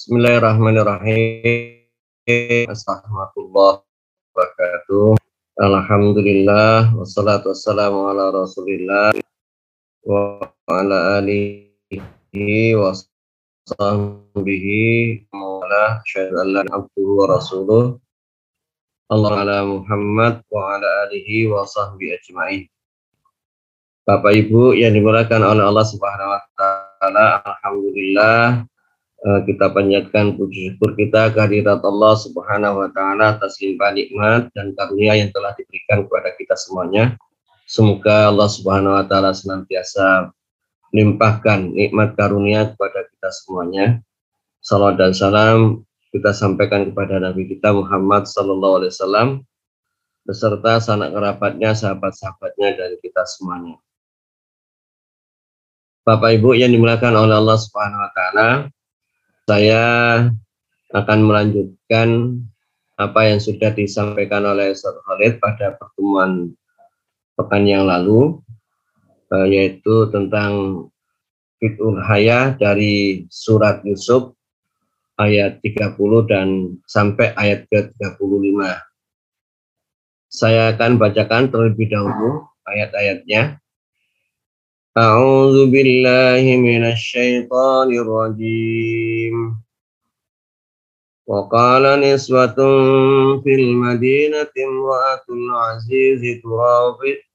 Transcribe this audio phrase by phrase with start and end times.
[0.00, 1.84] Bismillahirrahmanirrahim.
[2.72, 5.12] Assalamualaikum wabarakatuh.
[5.60, 9.12] Alhamdulillah wassalatu wassalamu ala Rasulillah
[10.08, 10.40] wa
[10.72, 12.96] ala alihi wa
[13.68, 15.68] sahbihi wa
[16.08, 18.00] syahadu abduhu wa rasuluh
[19.12, 22.64] Allah ala Muhammad wa ala alihi wa sahbihi ajma'in.
[24.08, 28.64] Bapak Ibu yang dimulakan oleh Allah Subhanahu wa taala, alhamdulillah
[29.20, 35.12] kita panjatkan puji syukur kita kehadirat Allah Subhanahu wa taala atas limpah nikmat dan karunia
[35.20, 37.20] yang telah diberikan kepada kita semuanya.
[37.68, 40.32] Semoga Allah Subhanahu wa taala senantiasa
[40.96, 43.86] melimpahkan nikmat karunia kepada kita semuanya.
[44.64, 49.28] Salam dan salam kita sampaikan kepada Nabi kita Muhammad sallallahu alaihi wasallam
[50.24, 53.76] beserta sanak kerabatnya, sahabat-sahabatnya dan kita semuanya.
[56.04, 58.48] Bapak Ibu yang dimuliakan oleh Allah Subhanahu wa taala,
[59.48, 59.84] saya
[60.90, 62.40] akan melanjutkan
[63.00, 66.52] apa yang sudah disampaikan oleh Ustaz Khalid pada pertemuan
[67.38, 68.36] pekan yang lalu
[69.32, 70.84] eh, yaitu tentang
[71.60, 74.32] fitul haya dari surat Yusuf
[75.20, 75.96] ayat 30
[76.32, 78.56] dan sampai ayat ke-35.
[80.32, 83.59] Saya akan bacakan terlebih dahulu ayat-ayatnya.
[85.00, 89.56] أعوذ بالله من الشيطان الرجيم.
[91.26, 92.58] وقال نسوة
[93.44, 96.42] في المدينة امرأة العزيز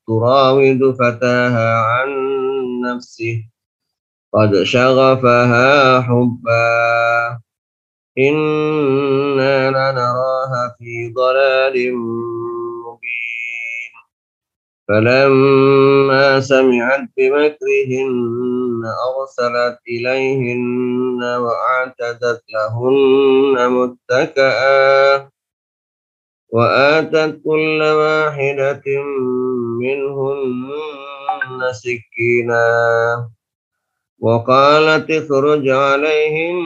[0.07, 2.09] تراود فتاها عن
[2.85, 3.43] نفسه.
[4.33, 7.39] قد شغفها حبا.
[8.17, 11.93] إنا لنراها في ضلال
[14.87, 25.29] فلما سمعت بمكرهن أرسلت إليهن وأعتدت لهن متكئا
[26.49, 28.83] وآتت كل واحدة
[29.81, 30.69] منهن
[31.71, 32.65] سكينا
[34.19, 36.65] وقالت اخرج عليهم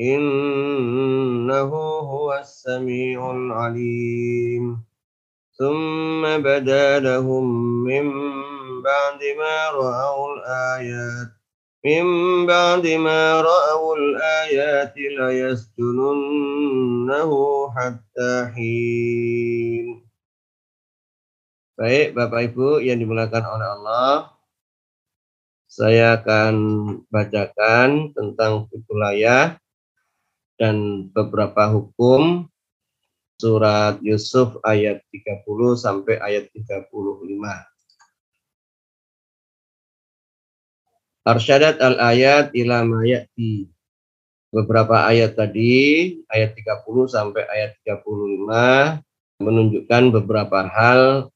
[0.00, 1.70] إنه
[2.12, 4.84] هو السميع العليم
[5.58, 7.44] ثم بدا لهم
[7.84, 8.12] من
[8.82, 11.28] بعد ما رأوا الآيات
[11.84, 12.06] من
[12.46, 16.50] بعد ما رأوا الآيات ليسجننه
[17.76, 20.06] حتى حين
[21.76, 24.32] Baik, Bapak Ibu yang dimulakan oleh Allah,
[25.68, 26.56] saya akan
[27.12, 29.59] bacakan tentang wilayah
[30.61, 32.45] dan beberapa hukum
[33.41, 35.41] surat Yusuf ayat 30
[35.73, 36.85] sampai ayat 35.
[41.25, 43.73] Arsyadat al-ayat ila mayati.
[44.53, 49.01] Beberapa ayat tadi, ayat 30 sampai ayat 35,
[49.41, 51.33] menunjukkan beberapa hal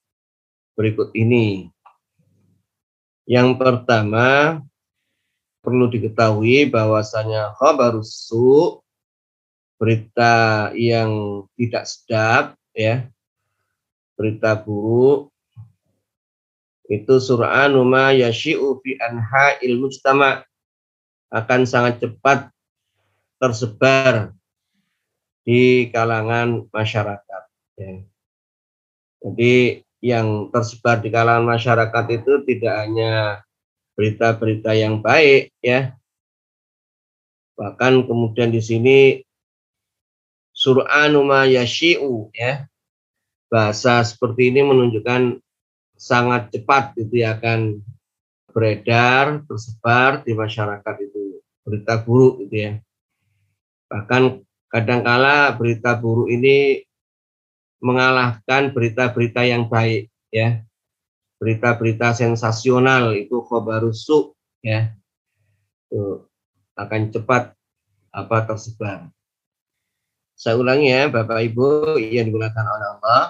[0.78, 1.74] berikut ini.
[3.25, 4.62] Yang pertama,
[5.66, 8.85] perlu diketahui bahwasanya khabarus su
[9.75, 13.07] berita yang tidak sedap ya.
[14.16, 15.31] Berita buruk.
[16.86, 20.45] Itu sur'anu ma yashi'u fi anha mujtama.
[21.33, 22.48] Akan sangat cepat
[23.42, 24.31] tersebar
[25.44, 27.44] di kalangan masyarakat
[27.75, 27.92] ya.
[29.25, 33.42] Jadi yang tersebar di kalangan masyarakat itu tidak hanya
[33.98, 35.98] berita-berita yang baik ya,
[37.56, 38.98] Bahkan kemudian di sini
[40.66, 42.66] sur'anu ma yashi'u ya.
[43.46, 45.38] Bahasa seperti ini menunjukkan
[45.94, 47.86] sangat cepat itu ya akan
[48.50, 52.72] beredar, tersebar di masyarakat itu berita buruk gitu ya.
[53.94, 54.42] Bahkan
[54.74, 56.82] kadangkala berita buruk ini
[57.86, 60.66] mengalahkan berita-berita yang baik ya.
[61.38, 64.34] Berita-berita sensasional itu khobarusuk
[64.66, 64.96] ya.
[65.86, 66.26] Itu
[66.74, 67.54] akan cepat
[68.16, 69.15] apa tersebar.
[70.36, 73.24] Saya ulangi ya Bapak Ibu yang digunakan oleh Allah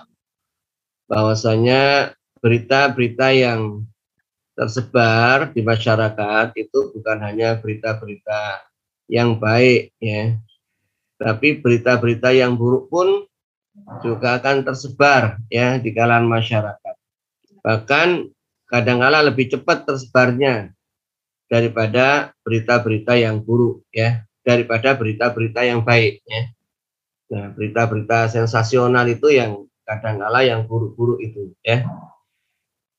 [1.05, 3.85] bahwasanya berita-berita yang
[4.57, 8.65] tersebar di masyarakat itu bukan hanya berita-berita
[9.05, 10.33] yang baik ya
[11.21, 13.29] tapi berita-berita yang buruk pun
[14.01, 16.95] juga akan tersebar ya di kalangan masyarakat.
[17.61, 18.07] Bahkan
[18.65, 20.73] kadang-kala lebih cepat tersebarnya
[21.45, 26.54] daripada berita-berita yang buruk ya daripada berita-berita yang baik ya
[27.25, 31.85] Nah, berita-berita sensasional itu yang kadang-kala yang buruk-buruk itu ya.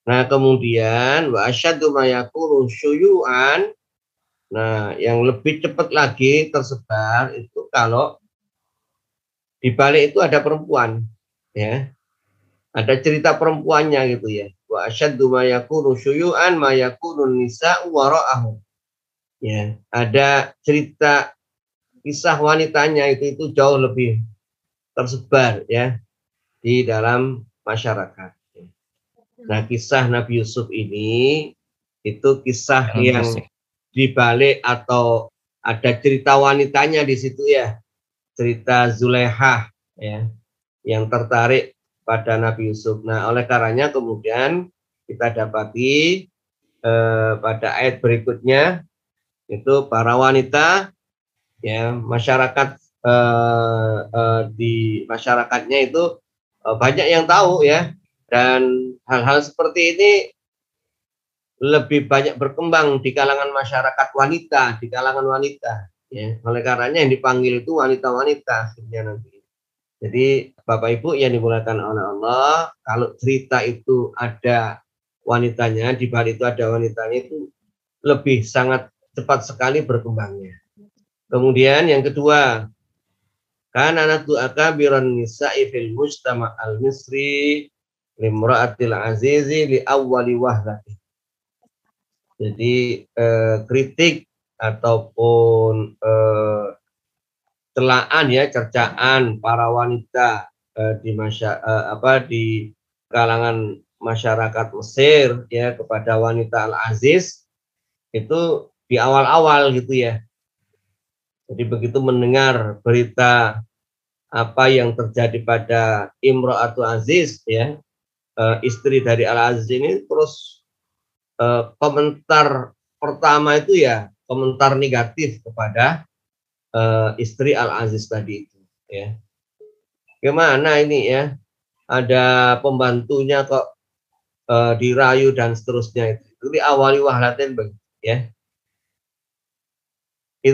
[0.07, 3.71] Nah, kemudian wa asyaddu ma yakunu syuyu'an.
[4.51, 8.19] Nah, yang lebih cepat lagi tersebar itu kalau
[9.59, 11.03] di balik itu ada perempuan
[11.55, 11.91] ya.
[12.71, 14.47] Ada cerita perempuannya gitu ya.
[14.67, 18.59] Wa asyaddu ma yakunu syuyu'an ma yakunu nisa'u wara'ahu.
[19.39, 21.36] Ya, ada cerita
[22.07, 24.23] kisah wanitanya itu itu jauh lebih
[24.95, 25.99] tersebar ya
[26.63, 28.31] di dalam masyarakat.
[29.43, 31.51] Nah, kisah Nabi Yusuf ini
[32.07, 33.27] itu kisah yang
[33.91, 37.83] dibalik atau ada cerita wanitanya di situ ya.
[38.39, 39.67] Cerita Zulehah
[39.99, 40.31] ya
[40.87, 41.75] yang tertarik
[42.07, 43.03] pada Nabi Yusuf.
[43.03, 44.71] Nah, oleh karenanya kemudian
[45.11, 46.27] kita dapati
[46.87, 48.87] eh, pada ayat berikutnya
[49.51, 50.96] itu para wanita
[51.67, 56.23] ya masyarakat uh, uh, di masyarakatnya itu
[56.63, 57.91] uh, banyak yang tahu ya.
[58.27, 60.13] Dan hal-hal seperti ini
[61.63, 66.39] lebih banyak berkembang di kalangan masyarakat wanita di kalangan wanita ya.
[66.47, 69.35] Oleh karenanya yang dipanggil itu wanita-wanita akhirnya nanti.
[69.97, 74.85] Jadi Bapak Ibu yang dimulakan oleh Allah kalau cerita itu ada
[75.25, 77.49] wanitanya di balik itu ada wanitanya itu
[78.05, 80.66] lebih sangat cepat sekali berkembangnya
[81.27, 82.71] Kemudian yang kedua,
[83.75, 87.67] kan anak akabiran nisa'i fil mujtama al misri
[88.17, 90.95] limra'atil azizi li awwali wahdati.
[92.37, 96.67] Jadi eh, kritik ataupun eh,
[97.77, 102.73] celaan ya cercaan para wanita eh, di masya, eh, apa di
[103.13, 107.49] kalangan masyarakat Mesir ya kepada wanita al aziz
[108.13, 110.26] itu di awal-awal gitu ya
[111.47, 113.63] jadi begitu mendengar berita
[114.31, 115.83] apa yang terjadi pada
[116.19, 117.79] Imro'atu Aziz ya
[118.35, 120.63] uh, istri dari Al Aziz ini terus
[121.39, 126.03] uh, komentar pertama itu ya komentar negatif kepada
[126.75, 128.59] uh, istri Al Aziz tadi itu
[128.91, 129.15] ya.
[130.19, 131.39] Gimana ini ya?
[131.87, 133.79] Ada pembantunya kok
[134.83, 136.27] dirayu dan seterusnya itu.
[136.35, 137.55] Itu diawali wahlatin
[138.03, 138.27] ya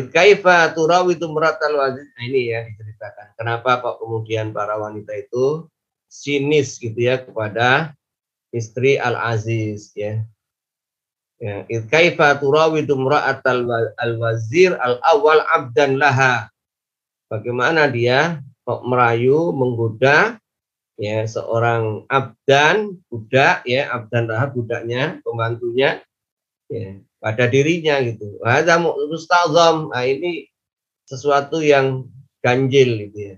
[0.08, 3.26] kaifa turawitu meratal wajib nah, ini ya diceritakan.
[3.36, 5.66] Kenapa kok kemudian para wanita itu
[6.06, 7.92] sinis gitu ya kepada
[8.52, 10.22] istri al aziz ya
[11.42, 13.66] ya kaifa turawitu mra'atal
[13.98, 16.46] al wazir al awal abdan laha.
[17.26, 20.38] Bagaimana dia kok merayu menggoda
[20.94, 25.98] ya seorang abdan budak ya abdan laha budaknya pembantunya
[26.70, 28.42] ya pada dirinya gitu.
[28.42, 30.50] Ada mustazam, nah ini
[31.06, 32.10] sesuatu yang
[32.42, 33.36] ganjil gitu ya.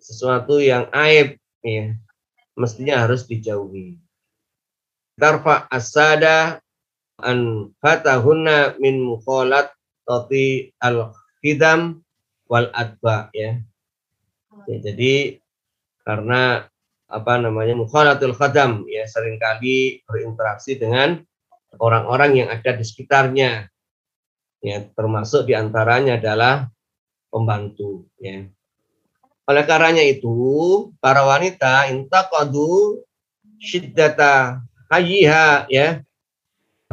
[0.00, 1.92] Sesuatu yang aib ya.
[2.56, 4.00] Mestinya harus dijauhi.
[5.20, 6.64] Tarfa asada
[7.20, 9.68] an fatahunna min mukhalat
[10.08, 11.12] tati al
[11.44, 12.00] khidam
[12.48, 13.60] wal adba ya.
[14.64, 14.76] ya.
[14.80, 15.36] Jadi
[16.00, 16.64] karena
[17.10, 21.18] apa namanya mukhalatul khadam ya sering kali berinteraksi dengan
[21.78, 23.70] orang-orang yang ada di sekitarnya.
[24.60, 26.68] Ya, termasuk di antaranya adalah
[27.30, 28.08] pembantu.
[28.20, 28.50] Ya.
[29.48, 30.32] Oleh karenanya itu,
[31.00, 33.00] para wanita intaqadu
[33.60, 36.00] syiddata hayyiha ya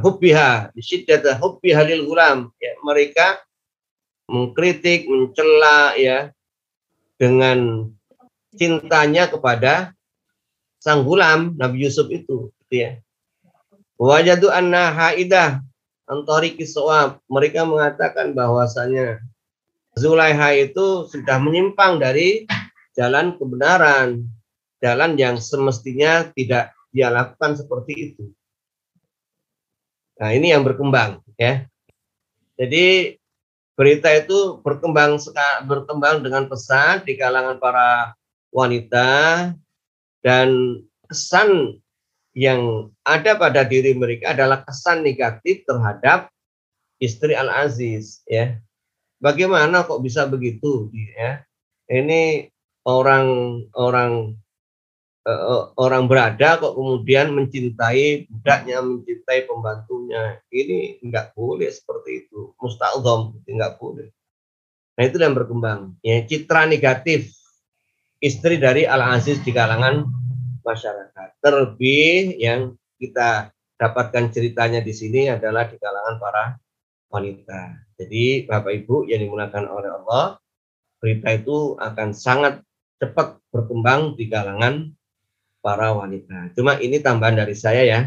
[0.03, 3.41] hubbiha syiddata hubbiha lil gulam ya mereka
[4.27, 6.29] mengkritik mencela ya
[7.15, 7.89] dengan
[8.53, 9.95] cintanya kepada
[10.77, 12.99] sang gulam Nabi Yusuf itu gitu ya
[13.97, 15.65] Wajadu anna haidah
[16.05, 17.17] antori kiswab.
[17.25, 19.21] Mereka mengatakan bahwasanya
[19.97, 22.45] Zulaiha itu sudah menyimpang dari
[22.93, 24.29] jalan kebenaran,
[24.77, 28.29] jalan yang semestinya tidak dia lakukan seperti itu.
[30.21, 31.65] Nah, ini yang berkembang ya.
[32.57, 33.17] Jadi
[33.77, 35.21] berita itu berkembang
[35.69, 38.17] berkembang dengan pesat di kalangan para
[38.49, 39.09] wanita
[40.25, 41.77] dan kesan
[42.37, 46.29] yang ada pada diri mereka adalah kesan negatif terhadap
[47.01, 48.61] istri Al Aziz ya.
[49.17, 51.41] Bagaimana kok bisa begitu ya?
[51.89, 52.45] Ini
[52.85, 53.25] orang
[53.73, 54.37] orang
[55.25, 60.37] uh, orang berada kok kemudian mencintai budaknya mencintai pembantunya.
[60.53, 62.53] Ini nggak boleh seperti itu.
[62.61, 64.13] Musta'zam nggak boleh.
[64.93, 66.21] Nah itu yang berkembang ya.
[66.21, 67.33] Citra negatif
[68.21, 70.05] istri dari Al Aziz di kalangan
[70.67, 76.59] masyarakat terlebih yang kita dapatkan ceritanya di sini adalah di kalangan para
[77.07, 80.37] wanita jadi Bapak Ibu yang dimulakan oleh Allah,
[81.01, 82.61] berita itu akan sangat
[83.01, 84.93] cepat berkembang di kalangan
[85.65, 86.53] para wanita.
[86.53, 88.01] Cuma ini tambahan dari saya ya.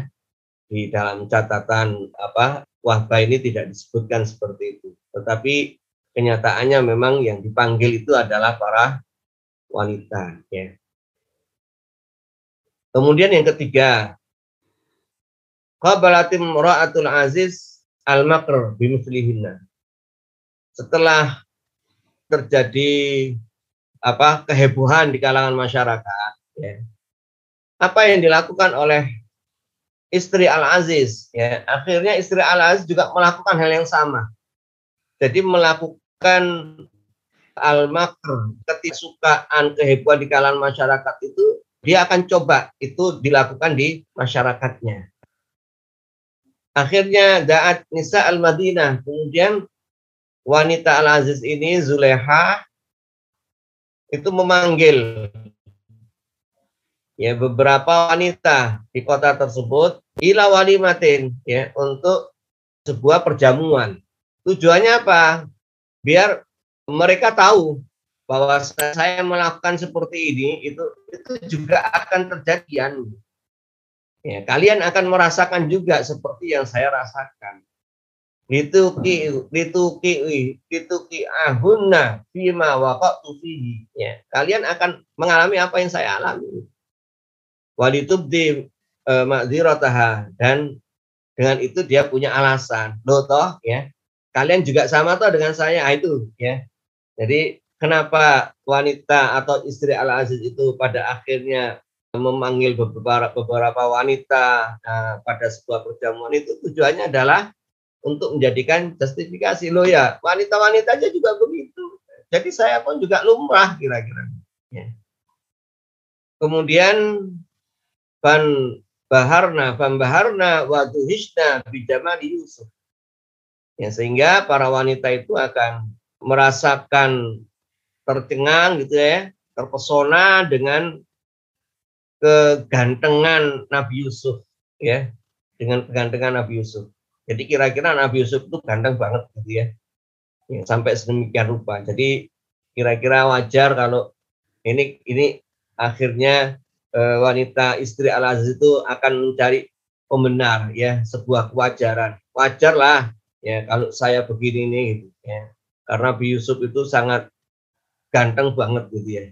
[0.71, 4.95] Di dalam catatan apa wahbah ini tidak disebutkan seperti itu.
[5.11, 5.75] Tetapi
[6.15, 9.03] kenyataannya memang yang dipanggil itu adalah para
[9.67, 10.71] wanita ya.
[12.91, 14.19] Kemudian yang ketiga,
[15.79, 19.63] qabalatim ra'atul aziz al-makr bimuslihinna
[20.75, 21.41] setelah
[22.31, 22.91] terjadi
[24.01, 26.81] apa kehebohan di kalangan masyarakat ya,
[27.77, 29.07] apa yang dilakukan oleh
[30.09, 34.31] istri Al Aziz ya akhirnya istri Al Aziz juga melakukan hal yang sama.
[35.21, 36.43] Jadi melakukan
[37.53, 45.09] al makr ketisukaan kehebohan di kalangan masyarakat itu dia akan coba itu dilakukan di masyarakatnya
[46.77, 49.65] akhirnya daat nisa al Madinah kemudian
[50.45, 52.65] wanita Al-Aziz ini Zuleha
[54.11, 55.29] itu memanggil
[57.15, 62.33] ya beberapa wanita di kota tersebut ila walimatin ya untuk
[62.85, 64.01] sebuah perjamuan.
[64.41, 65.45] Tujuannya apa?
[66.01, 66.41] Biar
[66.89, 67.85] mereka tahu
[68.31, 70.79] bahwa saya melakukan seperti ini itu
[71.11, 73.11] itu juga akan terjadian.
[74.23, 77.59] Ya, kalian akan merasakan juga seperti yang saya rasakan.
[78.47, 80.13] Lituki lituki
[80.71, 83.83] lituki ahunna fima waqatu fihi.
[83.99, 86.63] Ya kalian akan mengalami apa yang saya alami.
[87.75, 88.71] Walitubdi
[89.07, 90.79] e, ma'dzirataha dan
[91.35, 92.95] dengan itu dia punya alasan.
[93.03, 93.91] Lo toh ya
[94.31, 96.63] kalian juga sama toh dengan saya ah, itu ya.
[97.15, 101.81] Jadi kenapa wanita atau istri al aziz itu pada akhirnya
[102.13, 107.49] memanggil beberapa beberapa wanita nah, pada sebuah perjamuan itu tujuannya adalah
[108.05, 109.73] untuk menjadikan justifikasi.
[109.73, 112.01] Lo ya wanita-wanita aja juga begitu.
[112.29, 114.29] Jadi saya pun juga lumrah kira-kira.
[114.71, 114.87] Ya.
[116.39, 117.27] kemudian
[118.23, 118.43] ban
[119.11, 122.71] baharna ban baharna waduhishna bijamali Yusuf.
[123.75, 125.91] Ya sehingga para wanita itu akan
[126.23, 127.43] merasakan
[128.07, 130.99] tercengang gitu ya terpesona dengan
[132.21, 134.45] kegantengan Nabi Yusuf
[134.77, 135.09] ya
[135.57, 136.89] dengan kegantengan Nabi Yusuf
[137.31, 139.65] jadi kira-kira Nabi Yusuf itu ganteng banget gitu ya.
[140.51, 141.79] ya sampai sedemikian rupa.
[141.79, 142.27] Jadi
[142.75, 144.11] kira-kira wajar kalau
[144.67, 145.39] ini ini
[145.79, 146.59] akhirnya
[146.91, 149.63] e, wanita istri Al Aziz itu akan mencari
[150.11, 152.19] pembenar ya sebuah kewajaran.
[152.35, 155.55] Wajar lah ya kalau saya begini nih gitu ya.
[155.87, 157.30] Karena Nabi Yusuf itu sangat
[158.11, 159.25] ganteng banget gitu ya.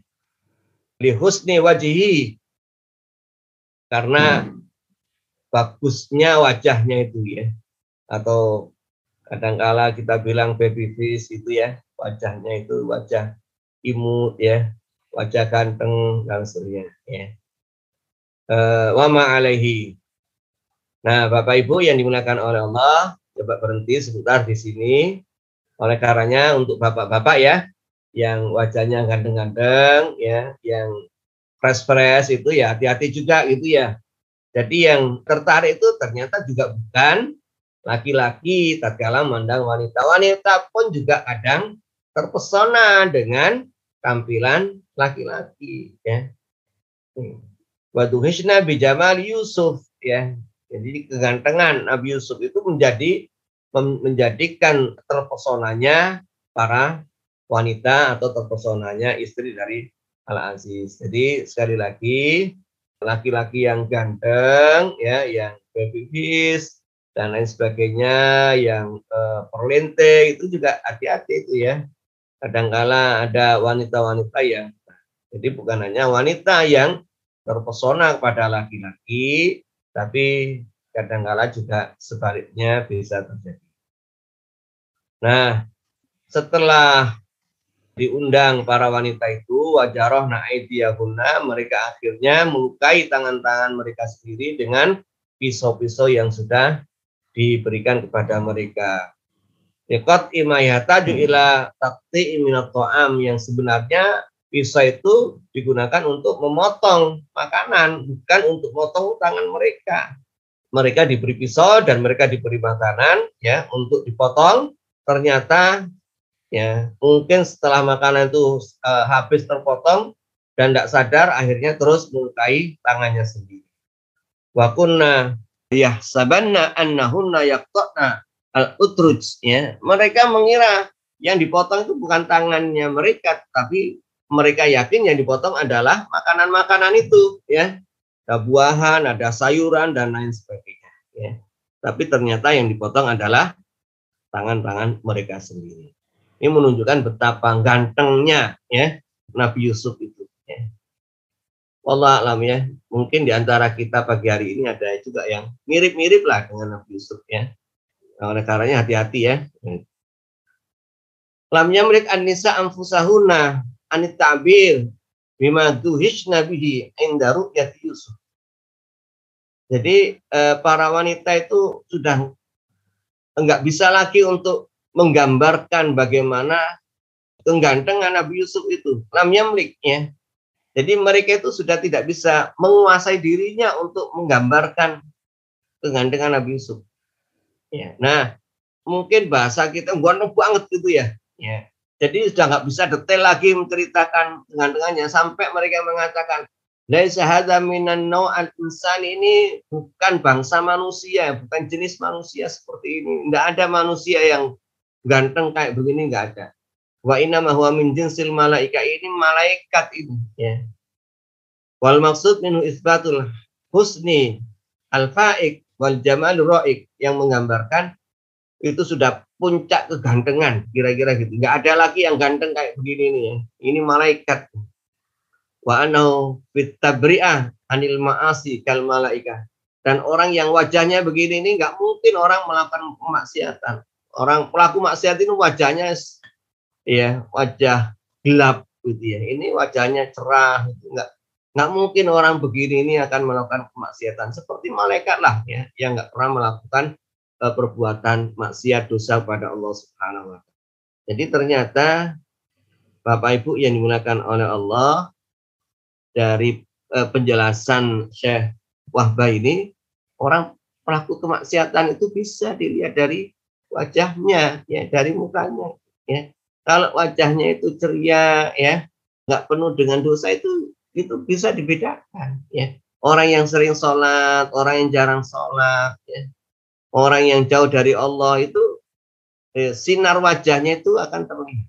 [1.04, 2.40] Lihusni wajihi
[3.92, 4.48] karena
[5.52, 7.46] bagusnya wajahnya itu ya.
[8.10, 8.74] Atau
[9.28, 13.38] kadangkala kita bilang baby face itu ya wajahnya itu wajah
[13.86, 14.74] imut ya
[15.14, 17.26] wajah ganteng dan seterusnya ya.
[18.50, 20.00] Uh, wama alaihi.
[21.06, 24.96] Nah bapak ibu yang dimuliakan oleh Allah coba berhenti sebentar di sini.
[25.80, 27.56] Oleh karenanya untuk bapak-bapak ya
[28.14, 30.90] yang wajahnya ganteng-ganteng ya yang
[31.62, 34.02] fresh-fresh itu ya hati-hati juga gitu ya
[34.50, 37.38] jadi yang tertarik itu ternyata juga bukan
[37.86, 40.00] laki-laki tatkala memandang wanita.
[40.04, 41.78] Wanita pun juga kadang
[42.12, 43.70] terpesona dengan
[44.02, 46.34] tampilan laki-laki ya.
[47.94, 50.34] Waduhishna bijamal Yusuf ya.
[50.70, 53.26] Jadi kegantengan Nabi Yusuf itu menjadi
[53.74, 57.06] menjadikan terpesonanya para
[57.50, 59.90] wanita atau terpesonanya istri dari
[60.30, 61.02] Al Aziz.
[61.02, 62.54] Jadi sekali lagi
[63.02, 66.80] laki-laki yang ganteng ya, yang baby face
[67.18, 71.84] dan lain sebagainya yang uh, perlente itu juga hati-hati itu ya.
[72.40, 74.72] Kadangkala ada wanita-wanita yang
[75.30, 77.06] jadi bukan hanya wanita yang
[77.46, 79.62] terpesona kepada laki-laki,
[79.94, 83.68] tapi kadangkala juga sebaliknya bisa terjadi.
[85.22, 85.70] Nah,
[86.26, 87.20] setelah
[88.00, 95.04] diundang para wanita itu wajaroh naidiyahuna mereka akhirnya melukai tangan-tangan mereka sendiri dengan
[95.36, 96.88] pisau-pisau yang sudah
[97.36, 99.12] diberikan kepada mereka.
[99.90, 105.16] Yakot imayata ila takti iminat to'am yang sebenarnya pisau itu
[105.50, 110.00] digunakan untuk memotong makanan, bukan untuk memotong tangan mereka.
[110.70, 114.78] Mereka diberi pisau dan mereka diberi makanan ya untuk dipotong.
[115.02, 115.90] Ternyata
[116.50, 120.18] ya mungkin setelah makanan itu uh, habis terpotong
[120.60, 123.64] dan tidak sadar akhirnya terus melukai tangannya sendiri.
[124.52, 125.40] Wa kunna
[125.72, 129.80] yahsabanna annahunna yaqta'na al-utruj ya.
[129.80, 130.92] Mereka mengira
[131.24, 137.80] yang dipotong itu bukan tangannya mereka tapi mereka yakin yang dipotong adalah makanan-makanan itu ya.
[138.30, 141.32] Ada buahan, ada sayuran dan lain sebagainya ya.
[141.80, 143.56] Tapi ternyata yang dipotong adalah
[144.30, 145.96] tangan-tangan mereka sendiri.
[146.40, 148.96] Ini menunjukkan betapa gantengnya ya
[149.36, 150.72] Nabi Yusuf itu ya.
[151.84, 152.70] Allah alam ya.
[152.88, 157.20] Mungkin di antara kita pagi hari ini ada juga yang mirip-mirip lah dengan Nabi Yusuf
[157.28, 157.52] ya.
[158.24, 159.36] Oleh karenanya hati-hati ya.
[161.50, 164.88] Lam yamlik an-nisa anfusahuna anit ta'bir
[165.36, 168.16] bima tuhish nabihi inda ru'yati Yusuf.
[169.70, 172.32] Jadi eh, para wanita itu sudah
[173.38, 174.70] enggak bisa lagi untuk
[175.00, 176.60] menggambarkan bagaimana
[177.48, 179.08] kegantengan Nabi Yusuf itu.
[179.16, 180.12] Lam yamlik ya.
[180.76, 185.00] Jadi mereka itu sudah tidak bisa menguasai dirinya untuk menggambarkan
[185.80, 186.84] kegantengan Nabi Yusuf.
[187.72, 187.96] Ya.
[187.96, 188.36] Nah,
[188.84, 191.16] mungkin bahasa kita ganteng banget gitu ya.
[191.40, 191.72] ya.
[192.00, 196.48] Jadi sudah nggak bisa detail lagi menceritakan kegantengannya sampai mereka mengatakan
[196.90, 203.30] Laisa hadza minan al insan ini bukan bangsa manusia, bukan jenis manusia seperti ini.
[203.30, 204.58] Enggak ada manusia yang
[205.06, 206.48] ganteng kayak begini enggak ada.
[207.00, 210.68] Wa inna huwa min jinsil malaika ini malaikat ini ya.
[211.80, 213.32] Wal maksud minhu isbatul
[213.72, 214.44] husni
[214.92, 217.96] al faik wal jamal roik yang menggambarkan
[218.60, 221.40] itu sudah puncak kegantengan kira-kira gitu.
[221.40, 223.36] Enggak ada lagi yang ganteng kayak begini nih ya.
[223.72, 224.52] Ini malaikat.
[225.64, 229.48] Wa anau fit tabri'ah anil ma'asi kal malaika.
[229.80, 233.76] Dan orang yang wajahnya begini ini enggak mungkin orang melakukan kemaksiatan.
[234.20, 235.96] Orang pelaku maksiat ini wajahnya
[236.84, 239.20] ya wajah gelap gitu ya.
[239.24, 240.92] Ini wajahnya cerah gitu.
[240.92, 241.16] Enggak
[241.50, 246.30] nggak mungkin orang begini ini akan melakukan kemaksiatan seperti malaikat lah ya yang nggak pernah
[246.38, 246.94] melakukan
[247.42, 250.58] uh, perbuatan maksiat dosa pada Allah Subhanahu wa taala.
[251.10, 251.88] Jadi ternyata
[253.02, 255.10] Bapak Ibu yang digunakan oleh Allah
[256.14, 256.62] dari
[256.94, 258.54] uh, penjelasan Syekh
[258.94, 259.74] Wahbah ini
[260.22, 260.54] orang
[260.86, 263.34] pelaku kemaksiatan itu bisa dilihat dari
[263.70, 265.78] wajahnya ya dari mukanya
[266.10, 266.34] ya.
[266.66, 268.86] Kalau wajahnya itu ceria ya
[269.26, 272.78] nggak penuh dengan dosa itu itu bisa dibedakan ya.
[273.00, 276.22] Orang yang sering sholat orang yang jarang sholat ya.
[276.90, 278.82] Orang yang jauh dari Allah itu
[279.54, 281.68] eh, sinar wajahnya itu akan terlihat.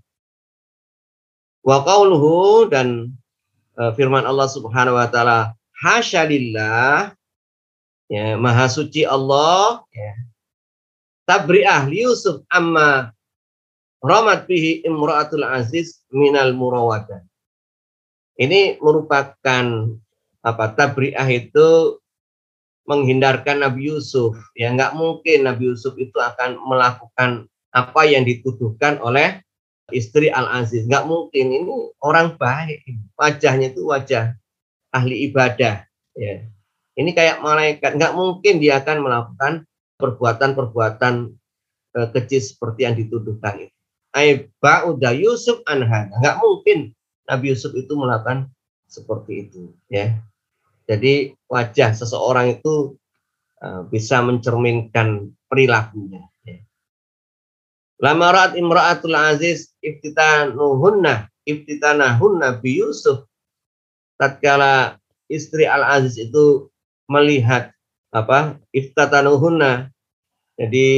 [1.60, 3.12] Wa qauluhu dan
[3.76, 7.12] eh, firman Allah Subhanahu wa taala hasyalillah
[8.10, 10.12] ya maha suci Allah ya
[11.30, 13.14] tabri'ah Yusuf amma
[14.02, 17.22] ramat bihi imra'atul aziz minal murawadah
[18.40, 19.64] ini merupakan
[20.40, 22.00] apa tabriah itu
[22.88, 24.32] menghindarkan Nabi Yusuf.
[24.56, 29.44] Ya nggak mungkin Nabi Yusuf itu akan melakukan apa yang dituduhkan oleh
[29.92, 30.88] istri Al Aziz.
[30.88, 31.52] Nggak mungkin.
[31.52, 32.82] Ini orang baik.
[33.20, 34.32] Wajahnya itu wajah
[34.90, 35.84] ahli ibadah.
[36.16, 36.48] Ya.
[36.96, 37.94] Ini kayak malaikat.
[37.94, 39.52] Nggak mungkin dia akan melakukan
[40.00, 41.14] perbuatan-perbuatan
[41.94, 43.76] eh, kecil seperti yang dituduhkan itu.
[44.10, 46.10] Aiba udah Yusuf anha.
[46.18, 46.78] Nggak mungkin
[47.30, 48.50] Nabi Yusuf itu melakukan
[48.90, 50.18] seperti itu ya.
[50.90, 52.98] Jadi wajah seseorang itu
[53.62, 56.26] uh, bisa mencerminkan perilakunya.
[56.42, 56.58] Ya.
[58.02, 63.30] Lamarat imra'atul aziz iftitanuhunna iftitanahunna bi Yusuf
[64.18, 64.98] tatkala
[65.30, 66.66] istri Al Aziz itu
[67.06, 67.70] melihat
[68.10, 69.94] apa iftatanuhunna
[70.58, 70.88] jadi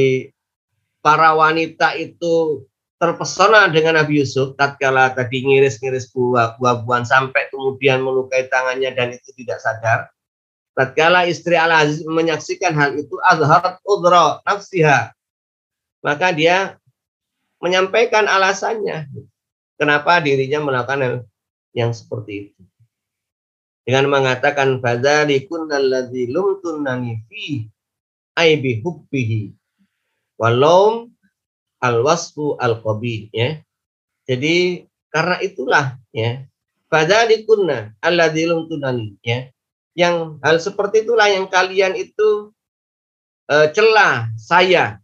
[0.99, 2.65] para wanita itu
[2.99, 9.35] terpesona dengan Nabi Yusuf tatkala tadi ngiris-ngiris buah buah-buahan sampai kemudian melukai tangannya dan itu
[9.35, 9.99] tidak sadar.
[10.71, 15.11] Tatkala istri Al-Aziz menyaksikan hal itu azharat udra nafsiha.
[15.99, 16.79] Maka dia
[17.59, 19.11] menyampaikan alasannya.
[19.75, 21.27] Kenapa dirinya melakukan
[21.75, 22.61] yang seperti itu
[23.83, 27.67] dengan mengatakan fadzalikum allazi lumtunani fi
[28.39, 29.51] aibi hubbihi
[30.39, 31.11] walau
[31.83, 33.59] al-wasfu al-qabih ya
[34.23, 36.47] jadi karena itulah ya
[36.87, 39.51] fadzalikunna allazi lumtunani ya
[39.93, 42.49] yang hal seperti itulah yang kalian itu
[43.49, 45.03] uh, celah saya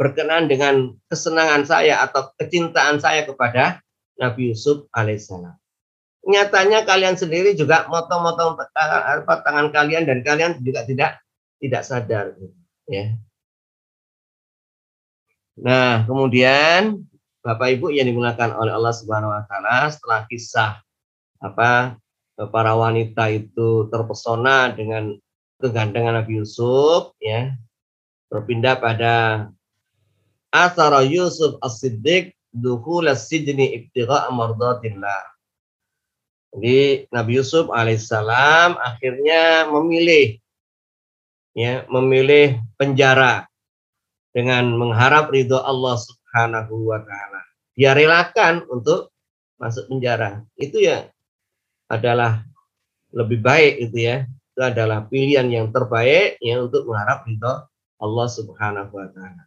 [0.00, 3.84] berkenan dengan kesenangan saya atau kecintaan saya kepada
[4.18, 5.54] Nabi Yusuf alaihissalam.
[6.22, 11.18] Nyatanya kalian sendiri juga motong-motong tangan, tangan kalian dan kalian juga tidak
[11.58, 12.34] tidak sadar,
[12.86, 13.18] ya.
[15.58, 17.02] Nah, kemudian
[17.42, 20.78] Bapak Ibu yang dimulakan oleh Allah Subhanahu wa taala setelah kisah
[21.42, 21.98] apa
[22.54, 25.18] para wanita itu terpesona dengan
[25.58, 27.50] kegantengan Nabi Yusuf ya
[28.30, 29.14] berpindah pada
[30.54, 35.31] asara Yusuf as-Siddiq dukhul as-sijni ibtigha mardatillah
[36.52, 40.36] jadi Nabi Yusuf alaihissalam akhirnya memilih
[41.56, 43.48] ya memilih penjara
[44.32, 47.40] dengan mengharap ridho Allah Subhanahu wa taala.
[47.76, 49.12] Dia relakan untuk
[49.60, 50.44] masuk penjara.
[50.56, 51.08] Itu ya
[51.88, 52.44] adalah
[53.12, 54.16] lebih baik itu ya.
[54.52, 57.64] Itu adalah pilihan yang terbaik ya untuk mengharap ridho
[58.00, 59.44] Allah Subhanahu wa taala.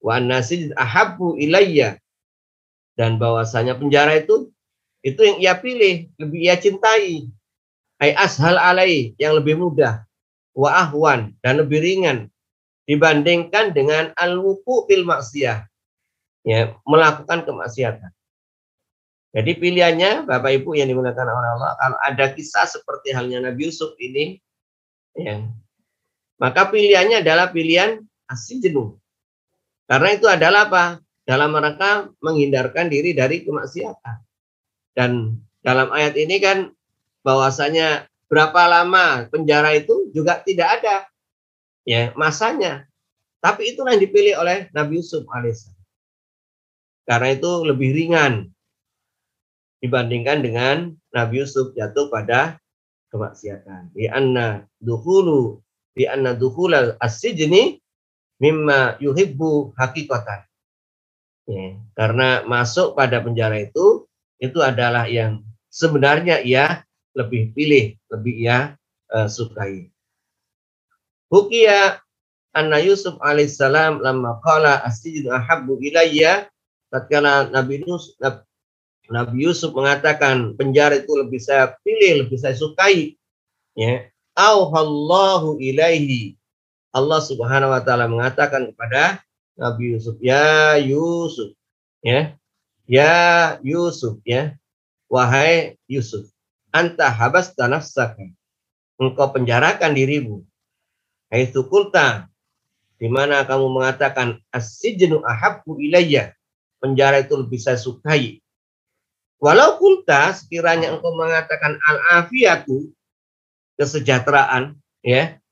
[0.00, 1.96] Wa nasid ahabbu ilayya
[2.96, 4.51] dan bahwasanya penjara itu
[5.02, 7.26] itu yang ia pilih, lebih ia cintai.
[8.02, 10.02] Ai ashal alai yang lebih mudah
[10.58, 12.26] wa ahwan dan lebih ringan
[12.86, 15.64] dibandingkan dengan al-wuku fil maksiyah
[16.42, 18.10] ya melakukan kemaksiatan
[19.32, 23.94] jadi pilihannya Bapak Ibu yang digunakan oleh Allah kalau ada kisah seperti halnya Nabi Yusuf
[24.02, 24.42] ini
[25.14, 25.46] ya
[26.42, 28.98] maka pilihannya adalah pilihan asli jenuh.
[29.86, 30.84] Karena itu adalah apa?
[31.22, 34.16] Dalam rangka menghindarkan diri dari kemaksiatan.
[34.92, 36.72] Dan dalam ayat ini kan
[37.24, 41.08] bahwasanya berapa lama penjara itu juga tidak ada
[41.86, 42.88] ya masanya.
[43.42, 45.82] Tapi itulah yang dipilih oleh Nabi Yusuf alaihissalam.
[47.02, 48.54] Karena itu lebih ringan
[49.82, 50.76] dibandingkan dengan
[51.10, 52.62] Nabi Yusuf jatuh pada
[53.10, 53.90] kemaksiatan.
[53.90, 55.58] Di anna duhulu
[55.92, 57.82] di anna duhula as-sijni
[58.38, 60.46] mimma yuhibbu hakikatan.
[61.50, 64.06] Ya, karena masuk pada penjara itu
[64.42, 66.82] itu adalah yang sebenarnya ia
[67.14, 68.74] lebih pilih, lebih ia
[69.14, 69.94] uh, sukai.
[71.30, 72.02] Hukia
[72.50, 76.50] anna Yusuf alaihissalam lama qala as-sijnu ahabbu ilayya
[76.90, 78.18] tatkala Nabi Yusuf
[79.08, 83.14] Nabi Yusuf mengatakan penjara itu lebih saya pilih, lebih saya sukai.
[83.78, 84.10] Ya.
[84.34, 86.36] Auhallahu ilaihi.
[86.92, 89.24] Allah Subhanahu wa taala mengatakan kepada
[89.56, 91.56] Nabi Yusuf, "Ya Yusuf."
[92.04, 92.36] Ya.
[92.86, 94.56] Ya Yusuf, ya.
[95.12, 96.32] Wahai Yusuf,
[96.72, 98.32] anta habas nafsaka.
[98.96, 100.40] Engkau penjarakan dirimu.
[101.28, 102.28] Hai kulta
[103.00, 106.32] di mana kamu mengatakan as-sijnu ahabbu ilayya.
[106.82, 108.42] Penjara itu lebih saya sukai
[109.42, 112.94] Walau kulta sekiranya engkau mengatakan al-afiyatu
[113.74, 115.42] kesejahteraan ya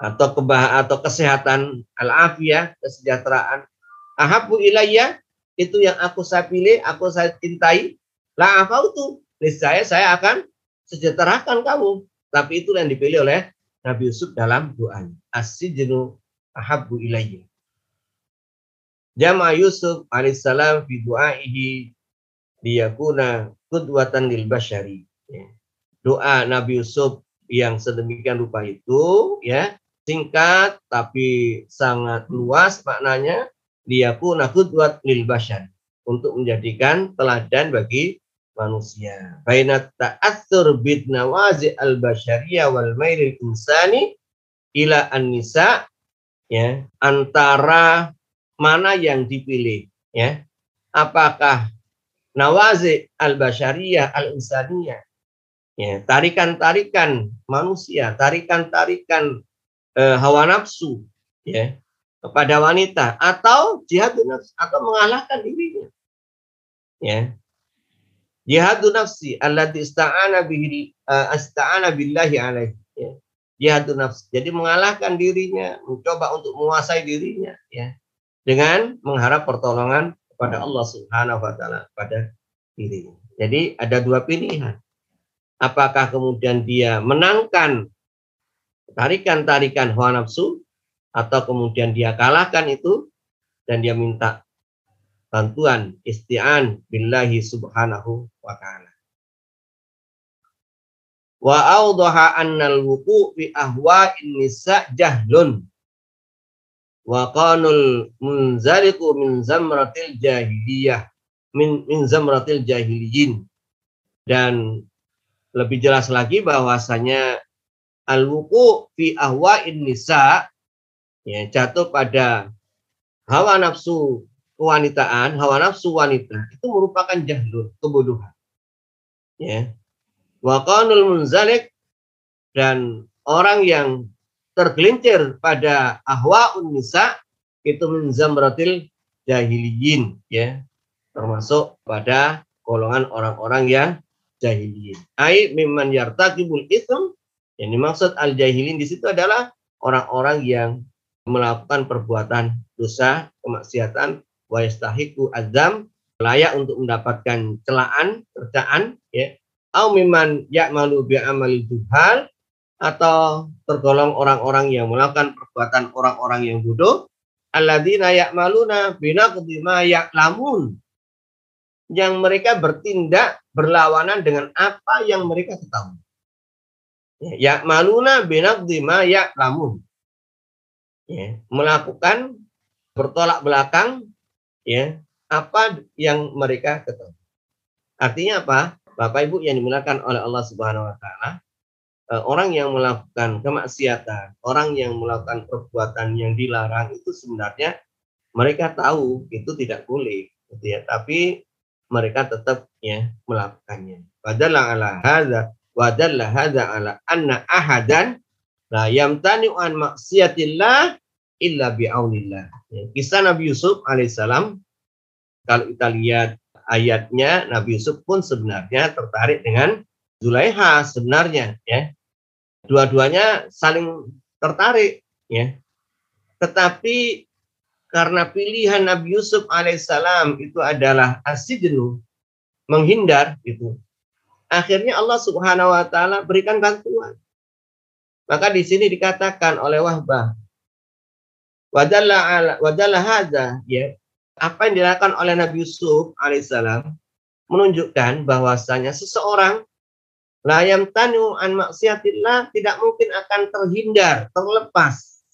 [0.00, 3.68] atau kebah atau kesehatan al-afiyah kesejahteraan
[4.16, 5.20] ahabu ilayya
[5.54, 7.98] itu yang aku saya pilih aku saya cintai.
[8.34, 10.42] La afautu niscaya saya akan
[10.90, 12.02] sejahterakan kamu.
[12.34, 13.54] Tapi itu yang dipilih oleh
[13.86, 15.14] Nabi Yusuf dalam doanya.
[15.30, 16.18] As-sijnu
[16.50, 17.46] ahabu ilayya.
[19.14, 21.68] Jama Yusuf alaihissalam fi du'aihi
[22.66, 25.06] liyakuna kudwatan lil basyari.
[25.30, 25.46] Ya.
[26.02, 33.53] Doa Nabi Yusuf yang sedemikian rupa itu ya singkat tapi sangat luas maknanya
[33.84, 35.68] liyakuna kudwat lil basyar
[36.04, 38.20] untuk menjadikan teladan bagi
[38.54, 39.40] manusia.
[39.42, 44.14] Baina ta'atsur bid nawazi al basyariyah wal mailil insani
[44.76, 45.88] ila an-nisa
[46.48, 48.14] ya antara
[48.60, 50.44] mana yang dipilih ya
[50.94, 51.74] apakah
[52.34, 55.02] nawazi al-basyariyah al-insaniyah.
[55.74, 59.42] Ya, tarikan-tarikan manusia, tarikan-tarikan
[59.98, 61.02] eh, hawa nafsu
[61.42, 61.74] ya
[62.24, 65.86] kepada wanita atau jihad nafsi atau mengalahkan dirinya.
[67.04, 67.36] Ya.
[68.48, 72.80] Jihad nafsi allati ista'ana bihi uh, ista'ana billahi alaihi.
[72.96, 73.12] Ya.
[73.60, 74.32] Jihad nafsi.
[74.32, 77.92] Jadi mengalahkan dirinya, mencoba untuk menguasai dirinya ya.
[78.40, 82.32] Dengan mengharap pertolongan kepada Allah Subhanahu wa taala pada
[82.72, 83.20] dirinya.
[83.36, 84.80] Jadi ada dua pilihan.
[85.60, 87.88] Apakah kemudian dia menangkan
[88.96, 90.63] tarikan-tarikan hawa nafsu
[91.14, 93.06] atau kemudian dia kalahkan itu
[93.70, 94.42] dan dia minta
[95.30, 98.90] bantuan isti'an billahi subhanahu wa ta'ala.
[101.38, 105.62] Wa awdaha annal wuku fi ahwa'in nisa jahlun
[107.04, 111.04] wa qanul munzaliku min zamratil jahiliyah
[111.52, 113.44] min, min zamratil jahiliyin
[114.24, 114.82] dan
[115.52, 117.44] lebih jelas lagi bahwasanya
[118.08, 120.48] al wuku fi ahwa'in nisa
[121.24, 122.52] ya jatuh pada
[123.28, 128.32] hawa nafsu kewanitaan, hawa nafsu wanita itu merupakan jahlun, kebodohan.
[129.40, 129.74] Ya.
[130.44, 131.72] Wa qanul munzalik
[132.54, 133.88] dan orang yang
[134.54, 137.18] tergelincir pada ahwaun nisa
[137.66, 138.86] itu min zamratil
[139.26, 140.62] jahiliyin ya
[141.10, 143.90] termasuk pada golongan orang-orang yang
[144.38, 147.16] jahiliyin ai mimman yartakibul ism
[147.58, 149.50] yang dimaksud al jahilin di situ adalah
[149.82, 150.70] orang-orang yang
[151.24, 155.88] melakukan perbuatan dosa kemaksiatan wa yastahiqu azam
[156.20, 159.34] layak untuk mendapatkan celaan kerjaan ya
[159.74, 162.30] au mimman ya'malu bi amali juhal
[162.78, 167.08] atau tergolong orang-orang yang melakukan perbuatan orang-orang yang bodoh
[167.54, 170.74] alladzina ya'maluna binaqdi ma ya'lamun
[171.92, 176.00] yang mereka bertindak berlawanan dengan apa yang mereka ketahui.
[177.22, 179.78] Ya, ya'maluna binaqdi ma ya'lamun.
[181.04, 182.40] Ya, melakukan
[182.96, 184.08] bertolak belakang
[184.64, 187.16] ya apa yang mereka ketahui.
[188.00, 188.60] Artinya apa?
[188.94, 191.44] Bapak Ibu yang dimuliakan oleh Allah Subhanahu wa taala,
[192.04, 197.80] Eh, orang yang melakukan kemaksiatan, orang yang melakukan perbuatan yang dilarang itu sebenarnya
[198.36, 200.84] mereka tahu itu tidak boleh, gitu ya.
[200.84, 201.40] Tapi
[201.88, 204.04] mereka tetap ya melakukannya.
[204.20, 205.40] Padahal ala hadza
[205.72, 208.20] wa ala anna ahadan
[208.72, 210.96] la yamtani an maksiatillah
[211.42, 212.48] illa bi'aunillah.
[212.94, 214.60] Kisah Nabi Yusuf alaihissalam
[215.44, 216.30] kalau kita lihat
[216.72, 219.84] ayatnya Nabi Yusuf pun sebenarnya tertarik dengan
[220.24, 221.92] Zulaiha sebenarnya ya.
[222.64, 224.08] Dua-duanya saling
[224.40, 225.60] tertarik ya.
[226.40, 227.28] Tetapi
[227.92, 232.00] karena pilihan Nabi Yusuf alaihissalam itu adalah asidnu
[232.66, 233.76] menghindar itu.
[234.48, 237.20] Akhirnya Allah Subhanahu wa taala berikan bantuan.
[238.24, 240.32] Maka di sini dikatakan oleh Wahbah
[241.74, 243.98] wadalla hadza ya
[244.38, 246.94] apa yang dilakukan oleh Nabi Yusuf alaihissalam
[247.50, 249.66] menunjukkan bahwasanya seseorang
[250.44, 255.24] Layam tanu an maksiatillah tidak mungkin akan terhindar, terlepas.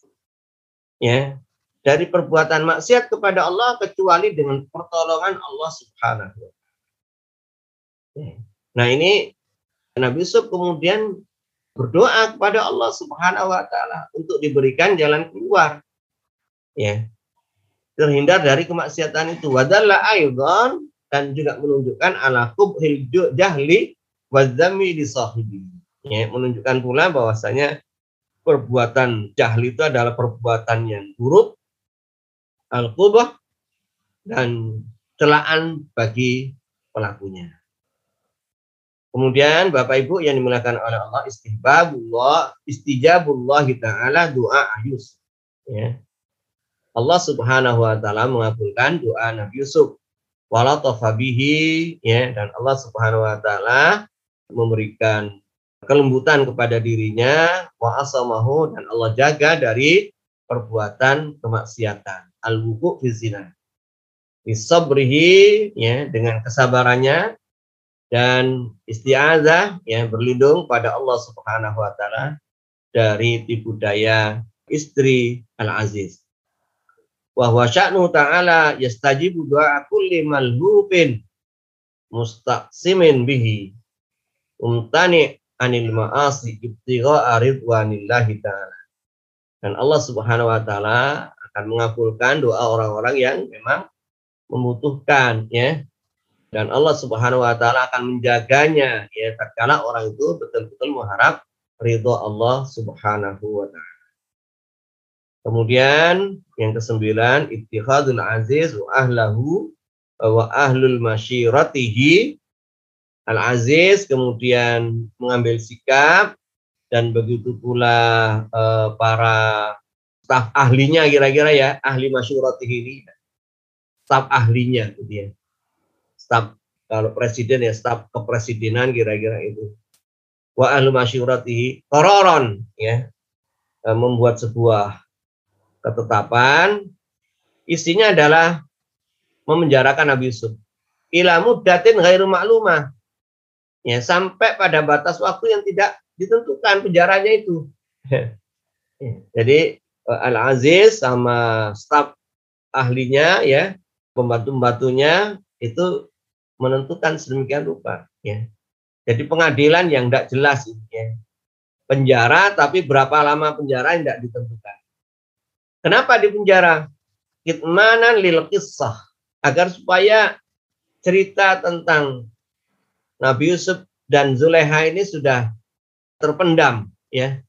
[1.02, 1.34] Ya,
[1.82, 6.50] dari perbuatan maksiat kepada Allah kecuali dengan pertolongan Allah Subhanahu wa
[8.22, 8.38] ya.
[8.78, 9.34] Nah, ini
[9.98, 11.18] Nabi Yusuf kemudian
[11.74, 15.82] berdoa kepada Allah Subhanahu wa taala untuk diberikan jalan keluar.
[16.74, 17.06] Ya.
[17.98, 19.52] Terhindar dari kemaksiatan itu.
[19.52, 23.06] Wadalla aidan dan juga menunjukkan ala kubhil
[23.36, 23.92] jahli
[24.32, 25.60] wazami di sahibi.
[26.00, 27.84] Ya, menunjukkan pula bahwasanya
[28.40, 31.60] perbuatan jahli itu adalah perbuatan yang buruk,
[32.72, 33.36] al-qubah,
[34.24, 34.80] dan
[35.20, 36.56] celaan bagi
[36.96, 37.59] pelakunya.
[39.10, 45.18] Kemudian Bapak Ibu yang dimuliakan oleh Allah istihbabullah istijabullah taala doa Yusuf.
[45.66, 45.98] Ya.
[46.94, 49.98] Allah Subhanahu wa taala mengabulkan doa Nabi Yusuf.
[50.50, 50.82] Wala
[51.14, 54.10] bihi ya dan Allah Subhanahu wa taala
[54.50, 55.38] memberikan
[55.86, 60.10] kelembutan kepada dirinya wa asamahu dan Allah jaga dari
[60.50, 63.42] perbuatan kemaksiatan al-wuqu fi zina
[65.78, 67.39] ya dengan kesabarannya
[68.10, 72.36] dan isti'azah ya berlindung pada Allah Subhanahu wa taala
[72.90, 76.20] dari tipu daya istri al-aziz
[77.38, 81.22] wa huwa sya'nu ta'ala yastajibu du'a kulli malhubin
[82.10, 83.72] mustaqsimin bihi
[84.60, 88.78] umtani anil ma'asi ibtigha'a ridwanillahi ta'ala.
[89.60, 91.00] Dan Allah Subhanahu wa taala
[91.36, 93.88] akan mengabulkan doa orang-orang yang memang
[94.48, 95.84] membutuhkan ya.
[96.50, 101.46] Dan Allah Subhanahu wa taala akan menjaganya ya tatkala orang itu betul-betul mengharap
[101.78, 103.98] ridho Allah Subhanahu wa taala.
[105.46, 109.72] Kemudian yang kesembilan ittihadul aziz wa ahlahu
[110.20, 112.40] wa ahlul masyiratihi
[113.30, 116.34] Al-Aziz kemudian mengambil sikap
[116.90, 117.96] dan begitu pula
[118.50, 119.38] eh, para
[120.26, 123.06] staf ahlinya kira-kira ya, ahli masyuratih ini,
[124.02, 125.26] staf ahlinya gitu ya.
[126.30, 126.54] Staf
[126.86, 129.74] kalau presiden ya staf kepresidenan kira-kira itu.
[130.54, 133.10] Wa ahli masyuratihi kororon ya.
[133.82, 135.02] uh, membuat sebuah
[135.82, 136.86] ketetapan
[137.66, 138.62] isinya adalah
[139.42, 140.54] memenjarakan Nabi Yusuf
[141.10, 142.94] ila muddatin ghairu maklumah
[143.82, 147.66] ya sampai pada batas waktu yang tidak ditentukan penjaranya itu
[149.34, 152.12] jadi eh, Al Aziz sama staf
[152.70, 153.74] ahlinya ya
[154.12, 156.06] pembantu-pembantunya itu
[156.60, 158.44] menentukan sedemikian rupa ya.
[159.08, 161.16] Jadi pengadilan yang tidak jelas ya.
[161.88, 164.76] Penjara tapi berapa lama penjara tidak ditentukan.
[165.80, 166.86] Kenapa di penjara?
[167.40, 169.00] Kitmanan lil kisah
[169.40, 170.36] agar supaya
[171.00, 172.28] cerita tentang
[173.16, 175.48] Nabi Yusuf dan Zuleha ini sudah
[176.20, 177.40] terpendam ya.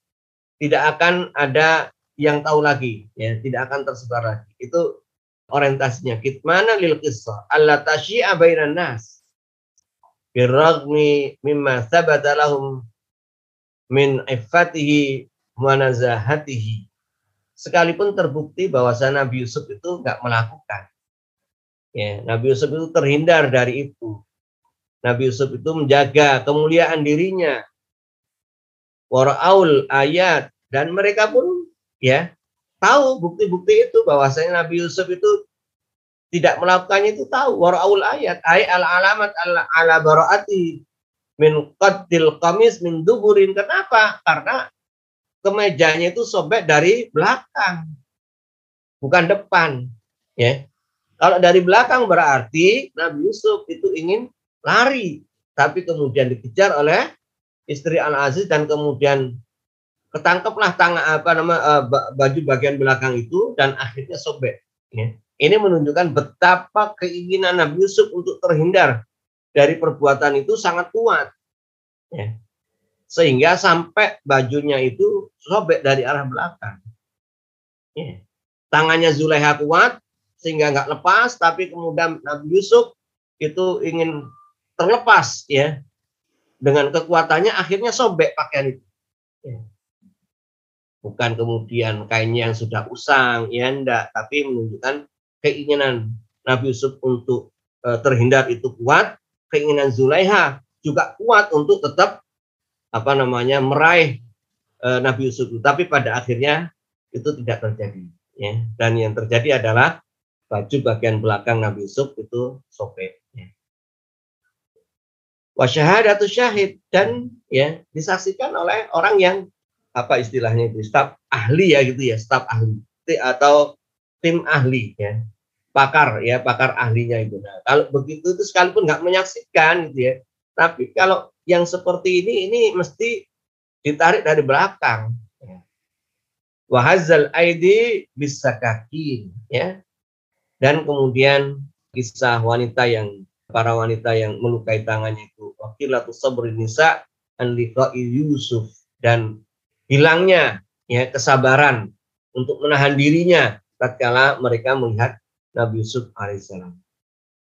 [0.58, 3.36] Tidak akan ada yang tahu lagi ya.
[3.38, 4.52] Tidak akan tersebar lagi.
[4.58, 5.04] Itu
[5.51, 6.17] orientasinya.
[6.23, 9.21] Kitmana lil qissah alla tasyi'a bainan nas.
[10.31, 12.87] Birragmi mimma thabata lahum
[13.91, 15.27] min iffatihi
[15.59, 16.87] wa nazahatihi.
[17.51, 20.89] Sekalipun terbukti bahwa Nabi Yusuf itu nggak melakukan.
[21.91, 24.23] Ya, Nabi Yusuf itu terhindar dari itu.
[25.03, 27.61] Nabi Yusuf itu menjaga kemuliaan dirinya.
[29.11, 30.49] Wara'aul ayat.
[30.71, 31.67] Dan mereka pun
[31.99, 32.31] ya
[32.82, 35.46] tahu bukti-bukti itu bahwasanya Nabi Yusuf itu
[36.34, 37.62] tidak melakukannya itu tahu.
[37.62, 40.82] Wara'aul ayat ay al alamat ala, ala baraati
[41.38, 43.54] min qaddil qamis min duburin.
[43.54, 44.20] Kenapa?
[44.26, 44.65] Karena
[45.46, 47.94] kemejanya itu sobek dari belakang
[49.02, 49.86] bukan depan
[50.34, 50.65] ya.
[51.22, 54.26] Kalau dari belakang berarti Nabi Yusuf itu ingin
[54.65, 55.22] lari,
[55.54, 57.13] tapi kemudian dikejar oleh
[57.70, 59.38] istri Al Aziz dan kemudian
[60.12, 61.84] ketangkeplah tangan apa nama uh,
[62.15, 64.60] baju bagian belakang itu dan akhirnya sobek.
[64.91, 65.15] Ya.
[65.41, 69.08] Ini menunjukkan betapa keinginan Nabi Yusuf untuk terhindar
[69.56, 71.32] dari perbuatan itu sangat kuat.
[72.12, 72.36] Ya.
[73.08, 76.84] Sehingga sampai bajunya itu sobek dari arah belakang.
[77.95, 78.21] Ya.
[78.71, 80.00] Tangannya Zulaiha kuat,
[80.39, 82.95] sehingga nggak lepas, tapi kemudian Nabi Yusuf
[83.41, 84.28] itu ingin
[84.78, 85.82] terlepas ya
[86.62, 88.86] dengan kekuatannya akhirnya sobek pakaian itu.
[89.41, 89.60] Ya.
[91.01, 95.09] Bukan kemudian kainnya yang sudah usang, ya enggak, tapi menunjukkan
[95.41, 96.13] keinginan
[96.45, 97.49] Nabi Yusuf untuk
[97.81, 99.17] e, terhindar itu kuat,
[99.49, 102.21] keinginan Zulaiha juga kuat untuk tetap
[102.93, 104.21] apa namanya meraih
[104.77, 105.49] e, Nabi Yusuf.
[105.57, 106.69] Tapi pada akhirnya
[107.09, 108.05] itu tidak terjadi.
[108.37, 108.61] Ya.
[108.77, 110.05] Dan yang terjadi adalah
[110.51, 113.25] baju bagian belakang Nabi Yusuf itu sobek.
[113.33, 113.49] Ya.
[115.57, 119.37] Wasyahadatu syahid dan ya disaksikan oleh orang yang
[119.91, 122.80] apa istilahnya itu staf ahli ya gitu ya staf ahli
[123.19, 123.75] atau
[124.23, 125.19] tim ahli ya
[125.71, 127.39] pakar ya pakar ahlinya itu.
[127.39, 130.13] Nah, kalau begitu itu sekalipun nggak menyaksikan gitu ya.
[130.56, 133.23] Tapi kalau yang seperti ini ini mesti
[133.82, 135.15] ditarik dari belakang.
[136.71, 139.84] Wahazal aidi bisa kaki ya
[140.56, 141.60] dan kemudian
[141.91, 147.04] kisah wanita yang para wanita yang melukai tangannya itu wakilatu sabri nisa
[147.91, 148.71] Yusuf
[149.04, 149.43] dan
[149.91, 151.91] hilangnya ya kesabaran
[152.32, 155.19] untuk menahan dirinya tatkala mereka melihat
[155.51, 156.80] Nabi Yusuf alaihissalam.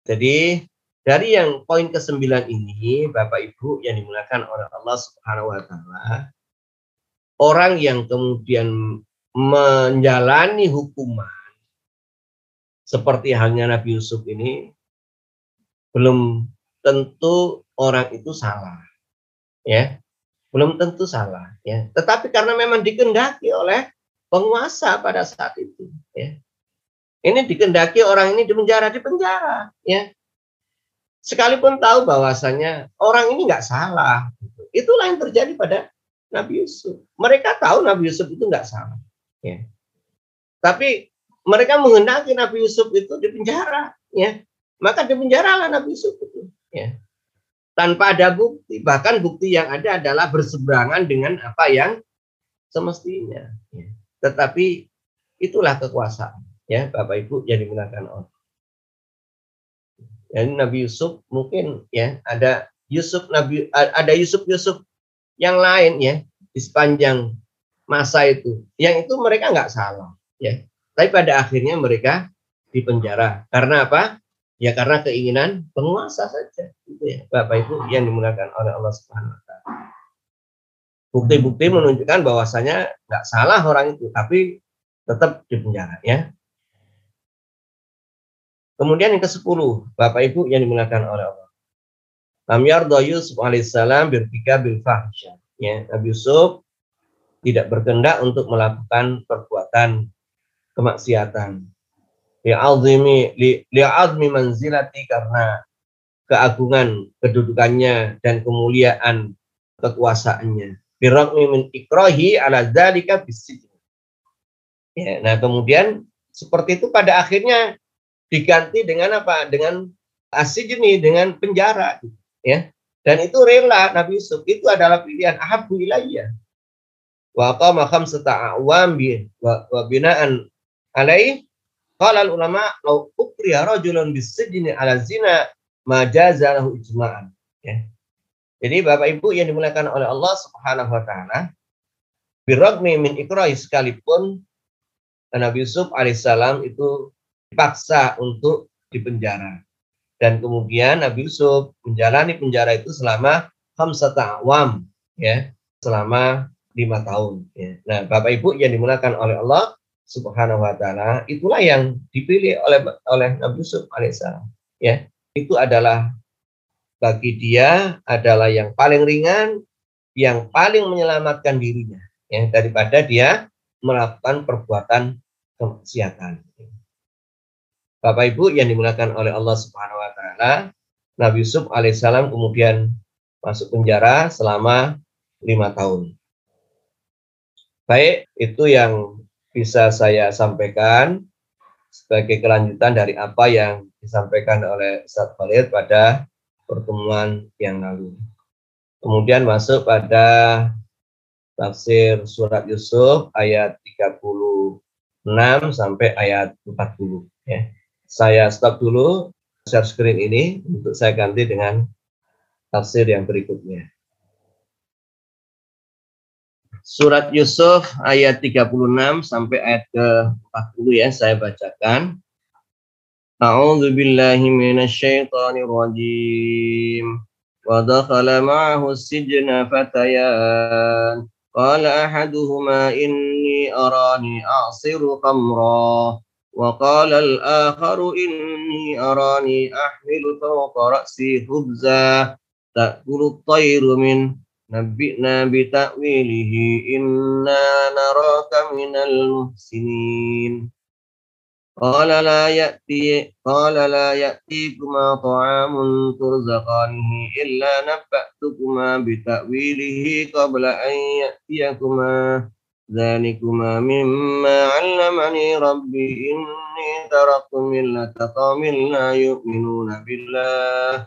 [0.05, 0.61] Jadi
[1.01, 6.05] dari yang poin ke-9 ini Bapak Ibu yang dimuliakan oleh Allah Subhanahu wa taala
[7.41, 9.01] orang yang kemudian
[9.33, 11.29] menjalani hukuman
[12.85, 14.69] seperti halnya Nabi Yusuf ini
[15.91, 16.45] belum
[16.85, 18.77] tentu orang itu salah
[19.65, 19.97] ya
[20.55, 21.91] belum tentu salah ya.
[21.91, 23.91] Tetapi karena memang dikendaki oleh
[24.31, 26.39] penguasa pada saat itu ya.
[27.25, 30.07] Ini dikendaki orang ini di penjara di penjara ya.
[31.19, 34.31] Sekalipun tahu bahwasanya orang ini nggak salah
[34.71, 35.91] itulah yang terjadi pada
[36.31, 37.03] Nabi Yusuf.
[37.19, 38.95] Mereka tahu Nabi Yusuf itu nggak salah
[39.43, 39.59] ya.
[40.63, 41.11] Tapi
[41.45, 44.41] mereka menghendaki Nabi Yusuf itu di penjara, ya.
[44.81, 46.97] Maka di penjara lah Nabi Yusuf itu, ya.
[47.75, 51.99] Tanpa ada bukti, bahkan bukti yang ada adalah berseberangan dengan apa yang
[52.71, 53.51] semestinya.
[53.75, 53.91] Ya.
[54.23, 54.87] Tetapi
[55.43, 56.39] itulah kekuasaan,
[56.71, 58.31] ya Bapak Ibu yang digunakan Allah.
[60.31, 64.83] Jadi Nabi Yusuf mungkin ya ada Yusuf Nabi ada Yusuf Yusuf
[65.35, 66.23] yang lain ya
[66.55, 67.35] di sepanjang
[67.85, 70.63] masa itu, yang itu mereka nggak salah, ya
[70.95, 72.31] tapi pada akhirnya mereka
[72.71, 73.43] dipenjara.
[73.51, 74.23] Karena apa?
[74.55, 76.71] Ya karena keinginan penguasa saja.
[76.87, 79.73] Itu ya, Bapak Ibu yang dimulakan oleh Allah Subhanahu wa taala.
[81.11, 84.59] Bukti-bukti menunjukkan bahwasanya nggak salah orang itu, tapi
[85.03, 86.31] tetap dipenjara ya.
[88.75, 89.59] Kemudian yang ke-10,
[89.95, 91.49] Bapak Ibu yang dimulakan oleh Allah.
[92.45, 95.39] Lam yarda Yusuf alaihissalam berpikir bil fahsyah.
[95.55, 96.67] Ya, Nabi Yusuf
[97.41, 100.11] tidak berkehendak untuk melakukan perbuatan
[100.75, 101.74] kemaksiatan.
[102.45, 103.33] Li'azmi
[103.73, 105.65] li'azmi manzilati karena
[106.29, 109.33] keagungan kedudukannya dan kemuliaan
[109.81, 110.77] kekuasaannya.
[111.01, 113.65] Birrahmi min ikrahi ala dzalika bisijn.
[114.95, 117.75] Ya, nah kemudian seperti itu pada akhirnya
[118.31, 119.49] diganti dengan apa?
[119.49, 119.91] Dengan
[120.31, 121.99] asijni, dengan penjara.
[122.45, 122.71] Ya.
[123.05, 124.41] Dan itu rela Nabi Yusuf.
[124.49, 126.33] Itu adalah pilihan ahabu ilayya.
[127.35, 130.47] Wa qama khamsata a'wam bi wa bina'an
[130.95, 131.43] alaih
[131.95, 135.47] qala al ulama law ukriya rajulun bisijni ala zina
[135.87, 137.31] ma jaza lahu ijma'an.
[137.61, 137.85] Ya.
[138.59, 141.39] Jadi Bapak Ibu yang dimuliakan oleh Allah Subhanahu wa taala,
[142.49, 144.41] birragmi min ikrahi sekalipun
[145.35, 147.11] Nabi Yusuf alaihissalam itu
[147.51, 149.59] dipaksa untuk dipenjara.
[150.15, 154.87] Dan kemudian Nabi Yusuf menjalani penjara itu selama hamsata awam,
[155.19, 155.51] ya,
[155.83, 157.43] selama lima tahun.
[157.51, 157.71] Ya.
[157.83, 159.74] Nah, Bapak Ibu yang dimulakan oleh Allah
[160.05, 162.79] Subhanahu Wa Taala, itulah yang dipilih oleh
[163.09, 164.45] oleh Nabi Yusuf alaihissalam.
[164.77, 166.13] Ya, itu adalah
[167.01, 169.65] bagi dia adalah yang paling ringan,
[170.13, 171.99] yang paling menyelamatkan dirinya,
[172.29, 173.49] ya, daripada dia
[173.81, 175.17] melakukan perbuatan
[175.57, 176.45] kemaksiatan.
[178.05, 180.53] Bapak Ibu yang dimulakan oleh Allah Subhanahu wa taala,
[181.17, 182.93] Nabi Yusuf alaihissalam kemudian
[183.41, 185.01] masuk penjara selama
[185.41, 186.13] lima tahun.
[187.89, 189.24] Baik, itu yang
[189.55, 191.23] bisa saya sampaikan
[191.87, 196.27] sebagai kelanjutan dari apa yang disampaikan oleh Ustaz Khalid pada
[196.67, 198.19] pertemuan yang lalu.
[198.99, 200.27] Kemudian masuk pada
[201.55, 204.19] tafsir surat Yusuf ayat 30
[205.25, 207.71] 6 sampai ayat 40 ya.
[208.05, 209.31] Saya stop dulu
[209.65, 211.87] share screen ini untuk saya ganti dengan
[212.69, 213.94] tafsir yang berikutnya.
[216.84, 222.18] Surat Yusuf ayat 36 sampai ayat ke-40 ya saya bacakan.
[223.40, 227.20] A'udzu billahi minasyaitonir rajim.
[227.64, 231.28] Wa dakhala ma'ahu sijna fatayan.
[231.50, 236.20] قال أحدهما إني أراني أعصر خمرا
[236.52, 242.36] وقال الآخر إني أراني أحمل فوق رأسي خبزا
[242.74, 244.36] تأكل الطير من
[244.70, 246.52] نبئنا بتأويله
[246.96, 247.64] إنا
[247.98, 250.70] نراك من المحسنين
[251.80, 255.74] قال لا يأتي قال لا يأتيكما طعام
[256.20, 257.10] ترزقانه
[257.42, 262.48] إلا نبأتكما بتأويله قبل أن يأتيكما
[262.96, 271.06] ذلكما مما علمني ربي إني تركت ملة قوم لا يؤمنون بالله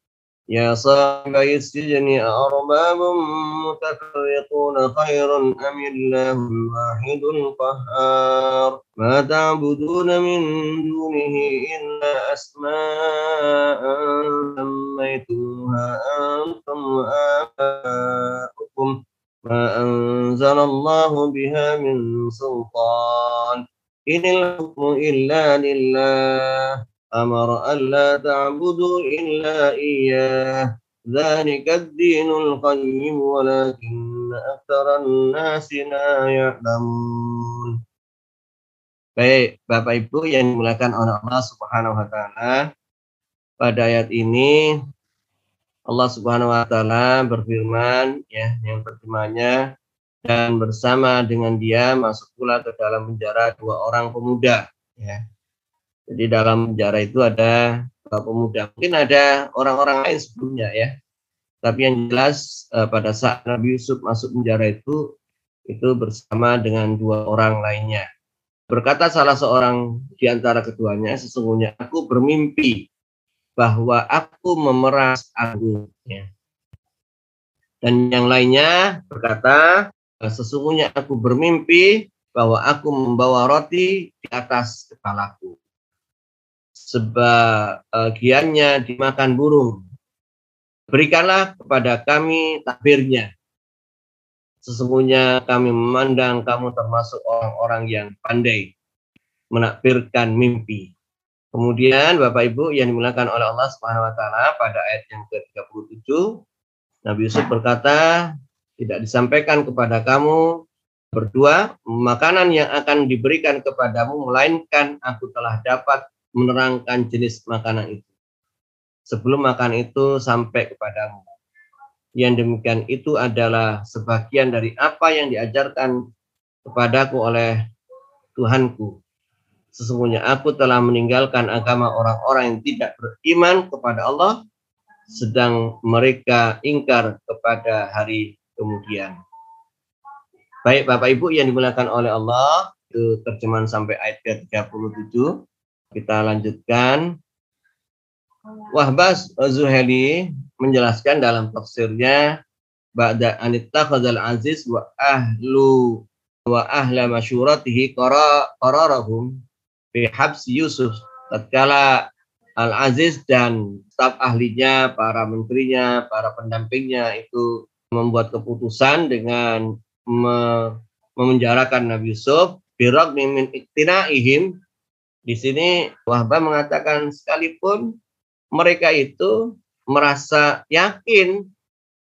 [0.51, 2.97] يا صاحبي السجن أأرباب
[3.67, 5.55] متفرقون خير أم
[5.87, 10.41] الله الواحد القهار؟ ما تعبدون من
[10.83, 11.35] دونه
[11.79, 13.81] إلا أسماء
[14.55, 19.03] سميتموها أنتم وآباؤكم
[19.43, 23.65] ما أنزل الله بها من سلطان.
[24.09, 26.90] إن الحكم إلا لله.
[27.14, 37.86] أمر ألا تعبدوا إلا إياه ذلك الدين القيم ولكن أكثر الناس لا يعلمون
[39.16, 42.76] Baik, Bapak Ibu yang dimulakan oleh Allah Subhanahu wa taala.
[43.56, 44.76] Pada ayat ini
[45.88, 49.80] Allah Subhanahu wa taala berfirman ya yang pertamanya
[50.20, 54.68] dan bersama dengan dia masuk pula ke dalam penjara dua orang pemuda
[55.00, 55.24] ya
[56.11, 57.87] jadi dalam penjara itu ada
[58.19, 58.67] pemuda.
[58.75, 60.99] Mungkin ada orang-orang lain sebelumnya ya.
[61.63, 65.15] Tapi yang jelas eh, pada saat Nabi Yusuf masuk penjara itu
[65.63, 68.11] itu bersama dengan dua orang lainnya.
[68.67, 72.91] Berkata salah seorang di antara keduanya, sesungguhnya aku bermimpi
[73.55, 75.87] bahwa aku memeras anggur.
[76.03, 76.27] Ya.
[77.79, 85.60] Dan yang lainnya berkata, sesungguhnya aku bermimpi bahwa aku membawa roti di atas kepalaku
[86.91, 89.87] sebagiannya dimakan burung.
[90.91, 93.31] Berikanlah kepada kami takbirnya.
[94.59, 98.75] Sesungguhnya kami memandang kamu termasuk orang-orang yang pandai.
[99.51, 100.95] menakbirkan mimpi.
[101.51, 106.07] Kemudian Bapak Ibu yang dimulakan oleh Allah Subhanahu wa taala pada ayat yang ke-37
[107.03, 108.31] Nabi Yusuf berkata,
[108.79, 110.63] tidak disampaikan kepada kamu
[111.11, 118.11] berdua makanan yang akan diberikan kepadamu melainkan aku telah dapat menerangkan jenis makanan itu.
[119.07, 121.23] Sebelum makan itu sampai kepadamu.
[122.11, 126.11] Yang demikian itu adalah sebagian dari apa yang diajarkan
[126.67, 127.71] kepadaku oleh
[128.35, 129.01] Tuhanku
[129.71, 134.43] Sesungguhnya aku telah meninggalkan agama orang-orang yang tidak beriman kepada Allah
[135.07, 139.15] sedang mereka ingkar kepada hari kemudian.
[140.67, 142.75] Baik Bapak Ibu yang dimulakan oleh Allah,
[143.23, 145.15] terjemahan sampai ayat ke-37.
[145.91, 147.19] Kita lanjutkan.
[148.73, 152.41] Wahbas Zuheli menjelaskan dalam tafsirnya
[152.91, 156.01] Ba'da anittakhadhal aziz wa ahlu
[156.49, 159.37] wa ahla masyuratihi qararahum
[159.93, 160.95] Habs Yusuf
[161.29, 162.09] tatkala
[162.59, 170.39] Al-Aziz dan staf ahlinya, para menterinya, para pendampingnya itu membuat keputusan dengan me
[171.15, 173.51] memenjarakan Nabi Yusuf birok mimin
[174.11, 174.59] ihim
[175.21, 177.97] di sini Wahbah mengatakan sekalipun
[178.49, 179.55] mereka itu
[179.85, 181.45] merasa yakin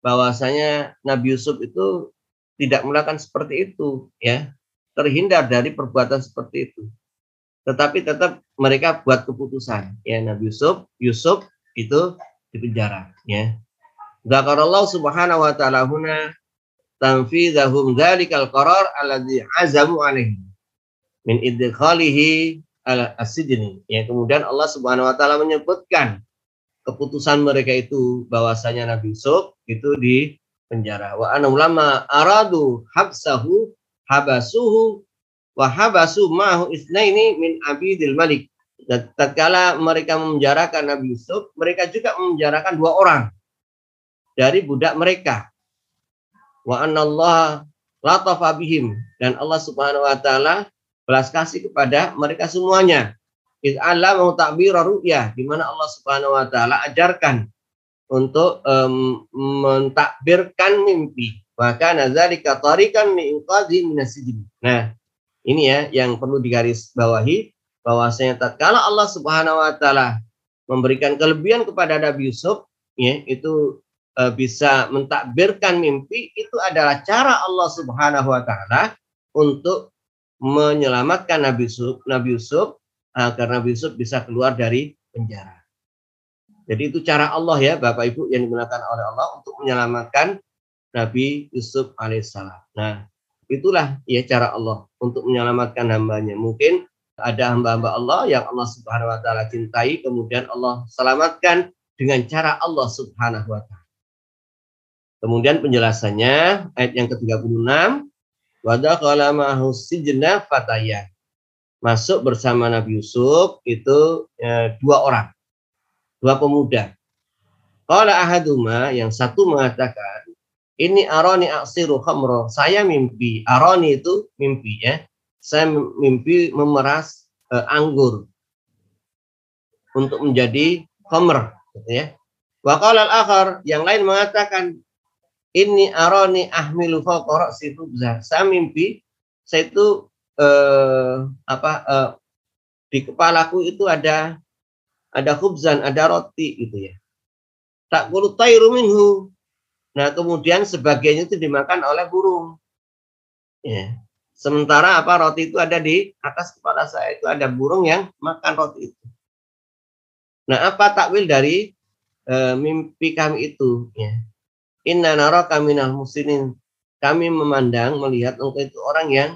[0.00, 2.12] bahwasanya Nabi Yusuf itu
[2.56, 4.52] tidak melakukan seperti itu ya
[4.96, 6.82] terhindar dari perbuatan seperti itu.
[7.64, 11.44] Tetapi tetap mereka buat keputusan ya Nabi Yusuf Yusuf
[11.76, 12.16] itu
[12.52, 13.56] dipenjara ya.
[14.24, 16.32] Zakarallahu subhanahu wa ta'ala huna
[17.00, 20.36] tanfidhahum dzalikal qarar alladzi azamu alaihi
[21.24, 26.24] min idkhalihi al asijni ya kemudian Allah subhanahu wa taala menyebutkan
[26.88, 30.36] keputusan mereka itu bahwasanya Nabi Yusuf itu di
[30.70, 33.74] penjara wa ana ulama aradu habsahu
[34.10, 35.04] habasuhu
[35.60, 38.50] wahabasu ma'hu isnaini min abidil malik.
[38.88, 43.22] Dan tatkala mereka memenjarakan Nabi Yusuf, mereka juga memenjarakan dua orang
[44.34, 45.52] dari budak mereka.
[46.64, 47.68] Wa anallah
[48.00, 50.54] latafa bihim dan Allah Subhanahu wa taala
[51.10, 53.18] belas kasih kepada mereka semuanya.
[53.66, 53.74] Iz
[54.14, 57.50] mau takbir ru'yah di mana Allah Subhanahu wa taala ajarkan
[58.06, 61.42] untuk um, mentakbirkan mimpi.
[61.58, 63.84] Maka nazalika tarikan li inqadhi
[64.64, 64.94] Nah,
[65.44, 67.52] ini ya yang perlu digaris bawahi
[67.84, 70.22] bahwasanya tatkala Allah Subhanahu wa taala
[70.70, 72.64] memberikan kelebihan kepada Nabi Yusuf
[72.96, 73.82] ya itu
[74.16, 78.94] e, bisa mentakbirkan mimpi itu adalah cara Allah Subhanahu wa taala
[79.36, 79.92] untuk
[80.40, 82.80] menyelamatkan Nabi Yusuf Nabi Yusuf
[83.12, 85.60] agar Nabi Yusuf bisa keluar dari penjara.
[86.64, 90.38] Jadi itu cara Allah ya Bapak Ibu yang digunakan oleh Allah untuk menyelamatkan
[90.96, 92.62] Nabi Yusuf alaihissalam.
[92.78, 93.10] Nah,
[93.50, 96.38] Itulah ya cara Allah untuk menyelamatkan hambanya.
[96.38, 96.86] Mungkin
[97.18, 102.86] ada hamba-hamba Allah yang Allah Subhanahu wa taala cintai kemudian Allah selamatkan dengan cara Allah
[102.86, 103.86] Subhanahu wa taala.
[105.20, 108.08] Kemudian penjelasannya ayat yang ke-36
[108.64, 111.08] wadakhala ma'hu sijna fataya.
[111.80, 115.26] Masuk bersama Nabi Yusuf itu ya, dua orang.
[116.20, 116.92] Dua pemuda.
[117.88, 120.30] Kalau ahaduma yang satu mengatakan
[120.80, 122.48] ini aroni aksiru khamro.
[122.48, 123.44] Saya mimpi.
[123.44, 125.04] Aroni itu mimpi ya.
[125.40, 128.28] Saya mimpi memeras uh, anggur
[129.96, 132.04] untuk menjadi khamr gitu ya.
[132.60, 134.84] Wakal al-akhar yang lain mengatakan
[135.56, 137.74] ini aroni ahmilu fawqa si
[138.22, 139.02] Saya mimpi
[139.42, 140.06] saya itu
[140.38, 142.10] uh, apa uh,
[142.90, 144.38] di kepalaku itu ada
[145.10, 146.94] ada khubzan, ada roti gitu ya.
[147.90, 149.30] Tak kulu tayru minhu
[149.90, 152.54] Nah, kemudian sebagiannya itu dimakan oleh burung.
[153.66, 153.98] Ya.
[154.32, 158.88] Sementara apa roti itu ada di atas kepala saya itu ada burung yang makan roti
[158.88, 159.06] itu.
[160.48, 161.76] Nah, apa takwil dari
[162.24, 163.92] e, mimpi kami itu?
[163.92, 164.16] Ya.
[164.90, 166.58] Inna nara kaminal muslimin.
[166.98, 169.30] Kami memandang melihat engkau itu orang yang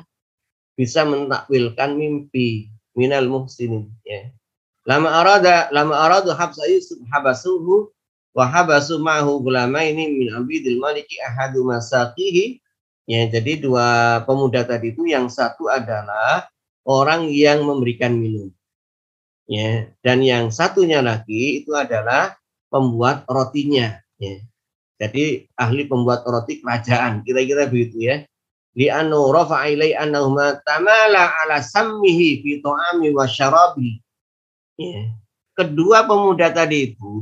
[0.74, 4.34] bisa mentakwilkan mimpi minal muhsinin ya.
[4.84, 7.94] Lama arada lama aradu habsa Yusuf habasuhu
[8.34, 9.40] wahabasu ma'hu
[9.80, 12.60] ini min abidil maliki ahadu masakihi
[13.06, 16.50] ya jadi dua pemuda tadi itu yang satu adalah
[16.84, 18.50] orang yang memberikan minum
[19.46, 22.34] ya dan yang satunya lagi itu adalah
[22.68, 24.42] pembuat rotinya ya
[25.04, 28.16] jadi ahli pembuat roti kerajaan kira-kira begitu ya.
[28.72, 34.00] Li anu rafa'a ilai annahuma tamala ala sammihi fi ta'ami wa syarabi.
[34.80, 35.12] Ya.
[35.54, 37.12] Kedua pemuda tadi itu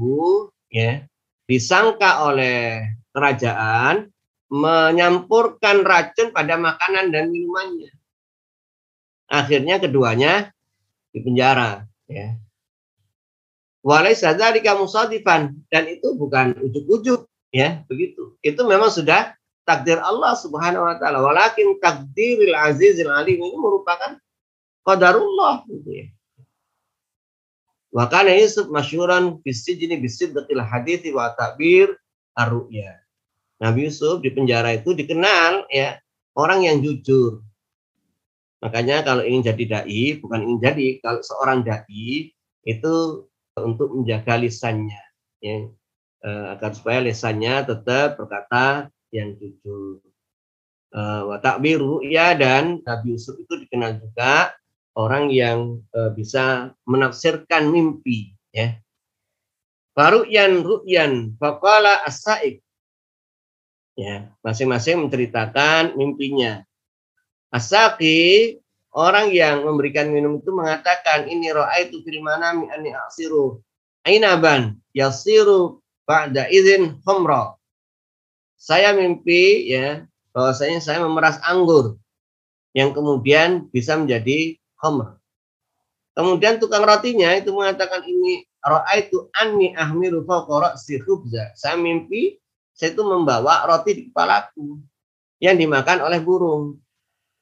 [0.70, 1.04] ya
[1.50, 4.08] disangka oleh kerajaan
[4.48, 7.90] menyampurkan racun pada makanan dan minumannya.
[9.26, 10.54] Akhirnya keduanya
[11.10, 12.38] di penjara ya.
[13.82, 15.58] Walaysa dzalika musadifan.
[15.66, 19.36] Dan itu bukan ujuk-ujuk ya begitu itu memang sudah
[19.68, 24.18] takdir Allah Subhanahu wa taala walakin takdiril azizil alim ini merupakan
[24.82, 26.06] qadarullah gitu ya
[27.92, 31.92] Wakana Yusuf masyuran bisijini bisidqil hadithi wa takbir
[32.32, 33.04] arru'ya.
[33.60, 36.00] Nabi Yusuf di penjara itu dikenal ya
[36.32, 37.44] orang yang jujur.
[38.64, 42.32] Makanya kalau ingin jadi dai, bukan ingin jadi, kalau seorang dai
[42.64, 42.94] itu
[43.58, 45.02] untuk menjaga lisannya,
[45.42, 45.66] ya,
[46.22, 50.00] eh, agar supaya lisannya tetap berkata yang jujur.
[50.92, 54.52] Uh, wa takbiru ya dan Nabi Yusuf itu dikenal juga
[54.92, 58.76] orang yang uh, bisa menafsirkan mimpi ya.
[59.96, 62.20] Faru'yan ru'yan faqala as
[63.92, 66.64] Ya, masing-masing menceritakan mimpinya.
[67.52, 68.56] Asaki
[68.92, 73.60] orang yang memberikan minum itu mengatakan ini ra'aitu fil manami anni asiru
[74.08, 77.56] ainaban yasiru ba'da idzin khamra
[78.62, 81.98] saya mimpi ya bahwasanya saya memeras anggur
[82.72, 85.20] yang kemudian bisa menjadi khamr.
[86.12, 88.44] Kemudian tukang rotinya itu mengatakan ini
[89.00, 91.52] itu anni ahmiru fawqa si khubza.
[91.56, 92.38] Saya mimpi
[92.70, 94.80] saya itu membawa roti di kepalaku
[95.42, 96.78] yang dimakan oleh burung.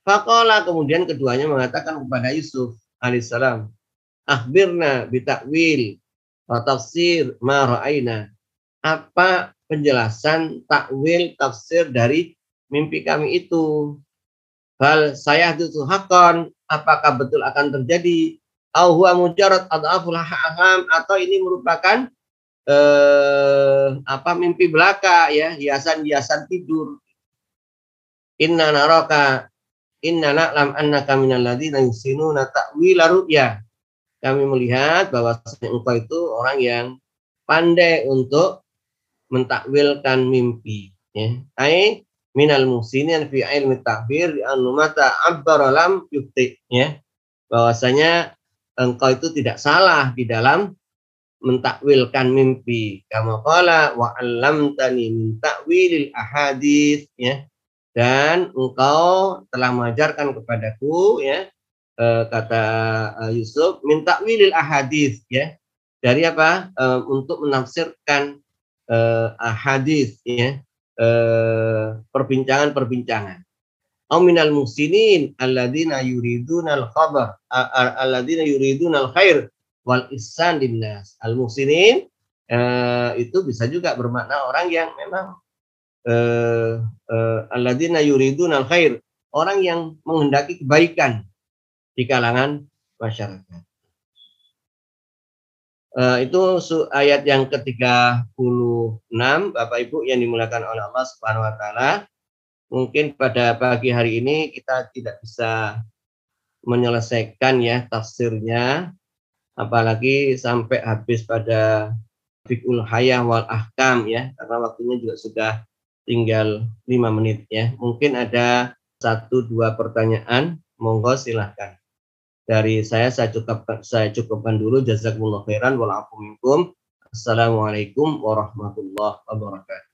[0.00, 2.72] Fakola kemudian keduanya mengatakan kepada Yusuf
[3.04, 3.68] alaihissalam,
[4.24, 6.00] akhbirna bitakwil
[6.48, 8.32] wa tafsir ma ra'aina.
[8.80, 12.34] Apa penjelasan takwil tafsir dari
[12.72, 13.94] mimpi kami itu.
[14.80, 18.40] Hal saya itu hakon, apakah betul akan terjadi?
[18.72, 19.12] Au huwa
[19.68, 22.08] adaful aham atau ini merupakan
[22.64, 26.96] eh, apa mimpi belaka ya, hiasan-hiasan tidur.
[28.40, 29.50] Inna naraka
[30.00, 33.60] inna na'lam annaka minal ladzina yusinuna ta'wila ru'ya.
[34.20, 36.86] Kami melihat bahwa engkau itu orang yang
[37.44, 38.64] pandai untuk
[39.30, 41.38] mentakwilkan mimpi ya.
[41.56, 42.04] Ai
[42.34, 46.98] minal musinin fi ilmi takbir di anu mata abbara lam yukti ya.
[47.50, 48.34] Bahwasanya
[48.78, 50.74] engkau itu tidak salah di dalam
[51.40, 53.06] mentakwilkan mimpi.
[53.08, 57.46] Kama qala wa 'allamtani min ta'wilil ahadits ya.
[57.90, 61.50] Dan engkau telah mengajarkan kepadaku ya
[61.98, 62.64] eh, kata
[63.26, 65.54] eh, Yusuf minta wilil ahadis ya.
[66.00, 66.72] Dari apa?
[66.72, 68.40] Eh, untuk menafsirkan
[68.90, 70.58] uh, hadis ya
[70.98, 73.46] uh, perbincangan-perbincangan.
[74.10, 77.38] Au minal musinin alladzina yuriduna al-khabar
[78.02, 79.54] alladzina yuriduna al-khair
[79.86, 81.14] wal ihsan linnas.
[81.22, 82.10] Al-musinin
[82.50, 85.38] uh, itu bisa juga bermakna orang yang memang
[86.10, 88.98] uh, uh, alladzina yuriduna al-khair,
[89.30, 91.22] orang yang menghendaki kebaikan
[91.94, 92.66] di kalangan
[92.98, 93.69] masyarakat.
[95.90, 96.38] Uh, itu
[96.94, 98.30] ayat yang ke-36
[99.50, 101.90] Bapak Ibu yang dimulakan oleh Allah Subhanahu wa taala.
[102.70, 105.82] Mungkin pada pagi hari ini kita tidak bisa
[106.62, 108.94] menyelesaikan ya tafsirnya
[109.58, 111.90] apalagi sampai habis pada
[112.46, 115.52] fikul hayah wal ahkam ya karena waktunya juga sudah
[116.06, 117.74] tinggal lima menit ya.
[117.82, 121.79] Mungkin ada satu dua pertanyaan, monggo silahkan
[122.50, 124.82] dari saya saya cukupkan saya cukupkan dulu.
[124.82, 125.78] Jazakumullah khairan.
[125.78, 126.74] Wal minkum
[127.14, 129.89] assalamualaikum warahmatullahi wabarakatuh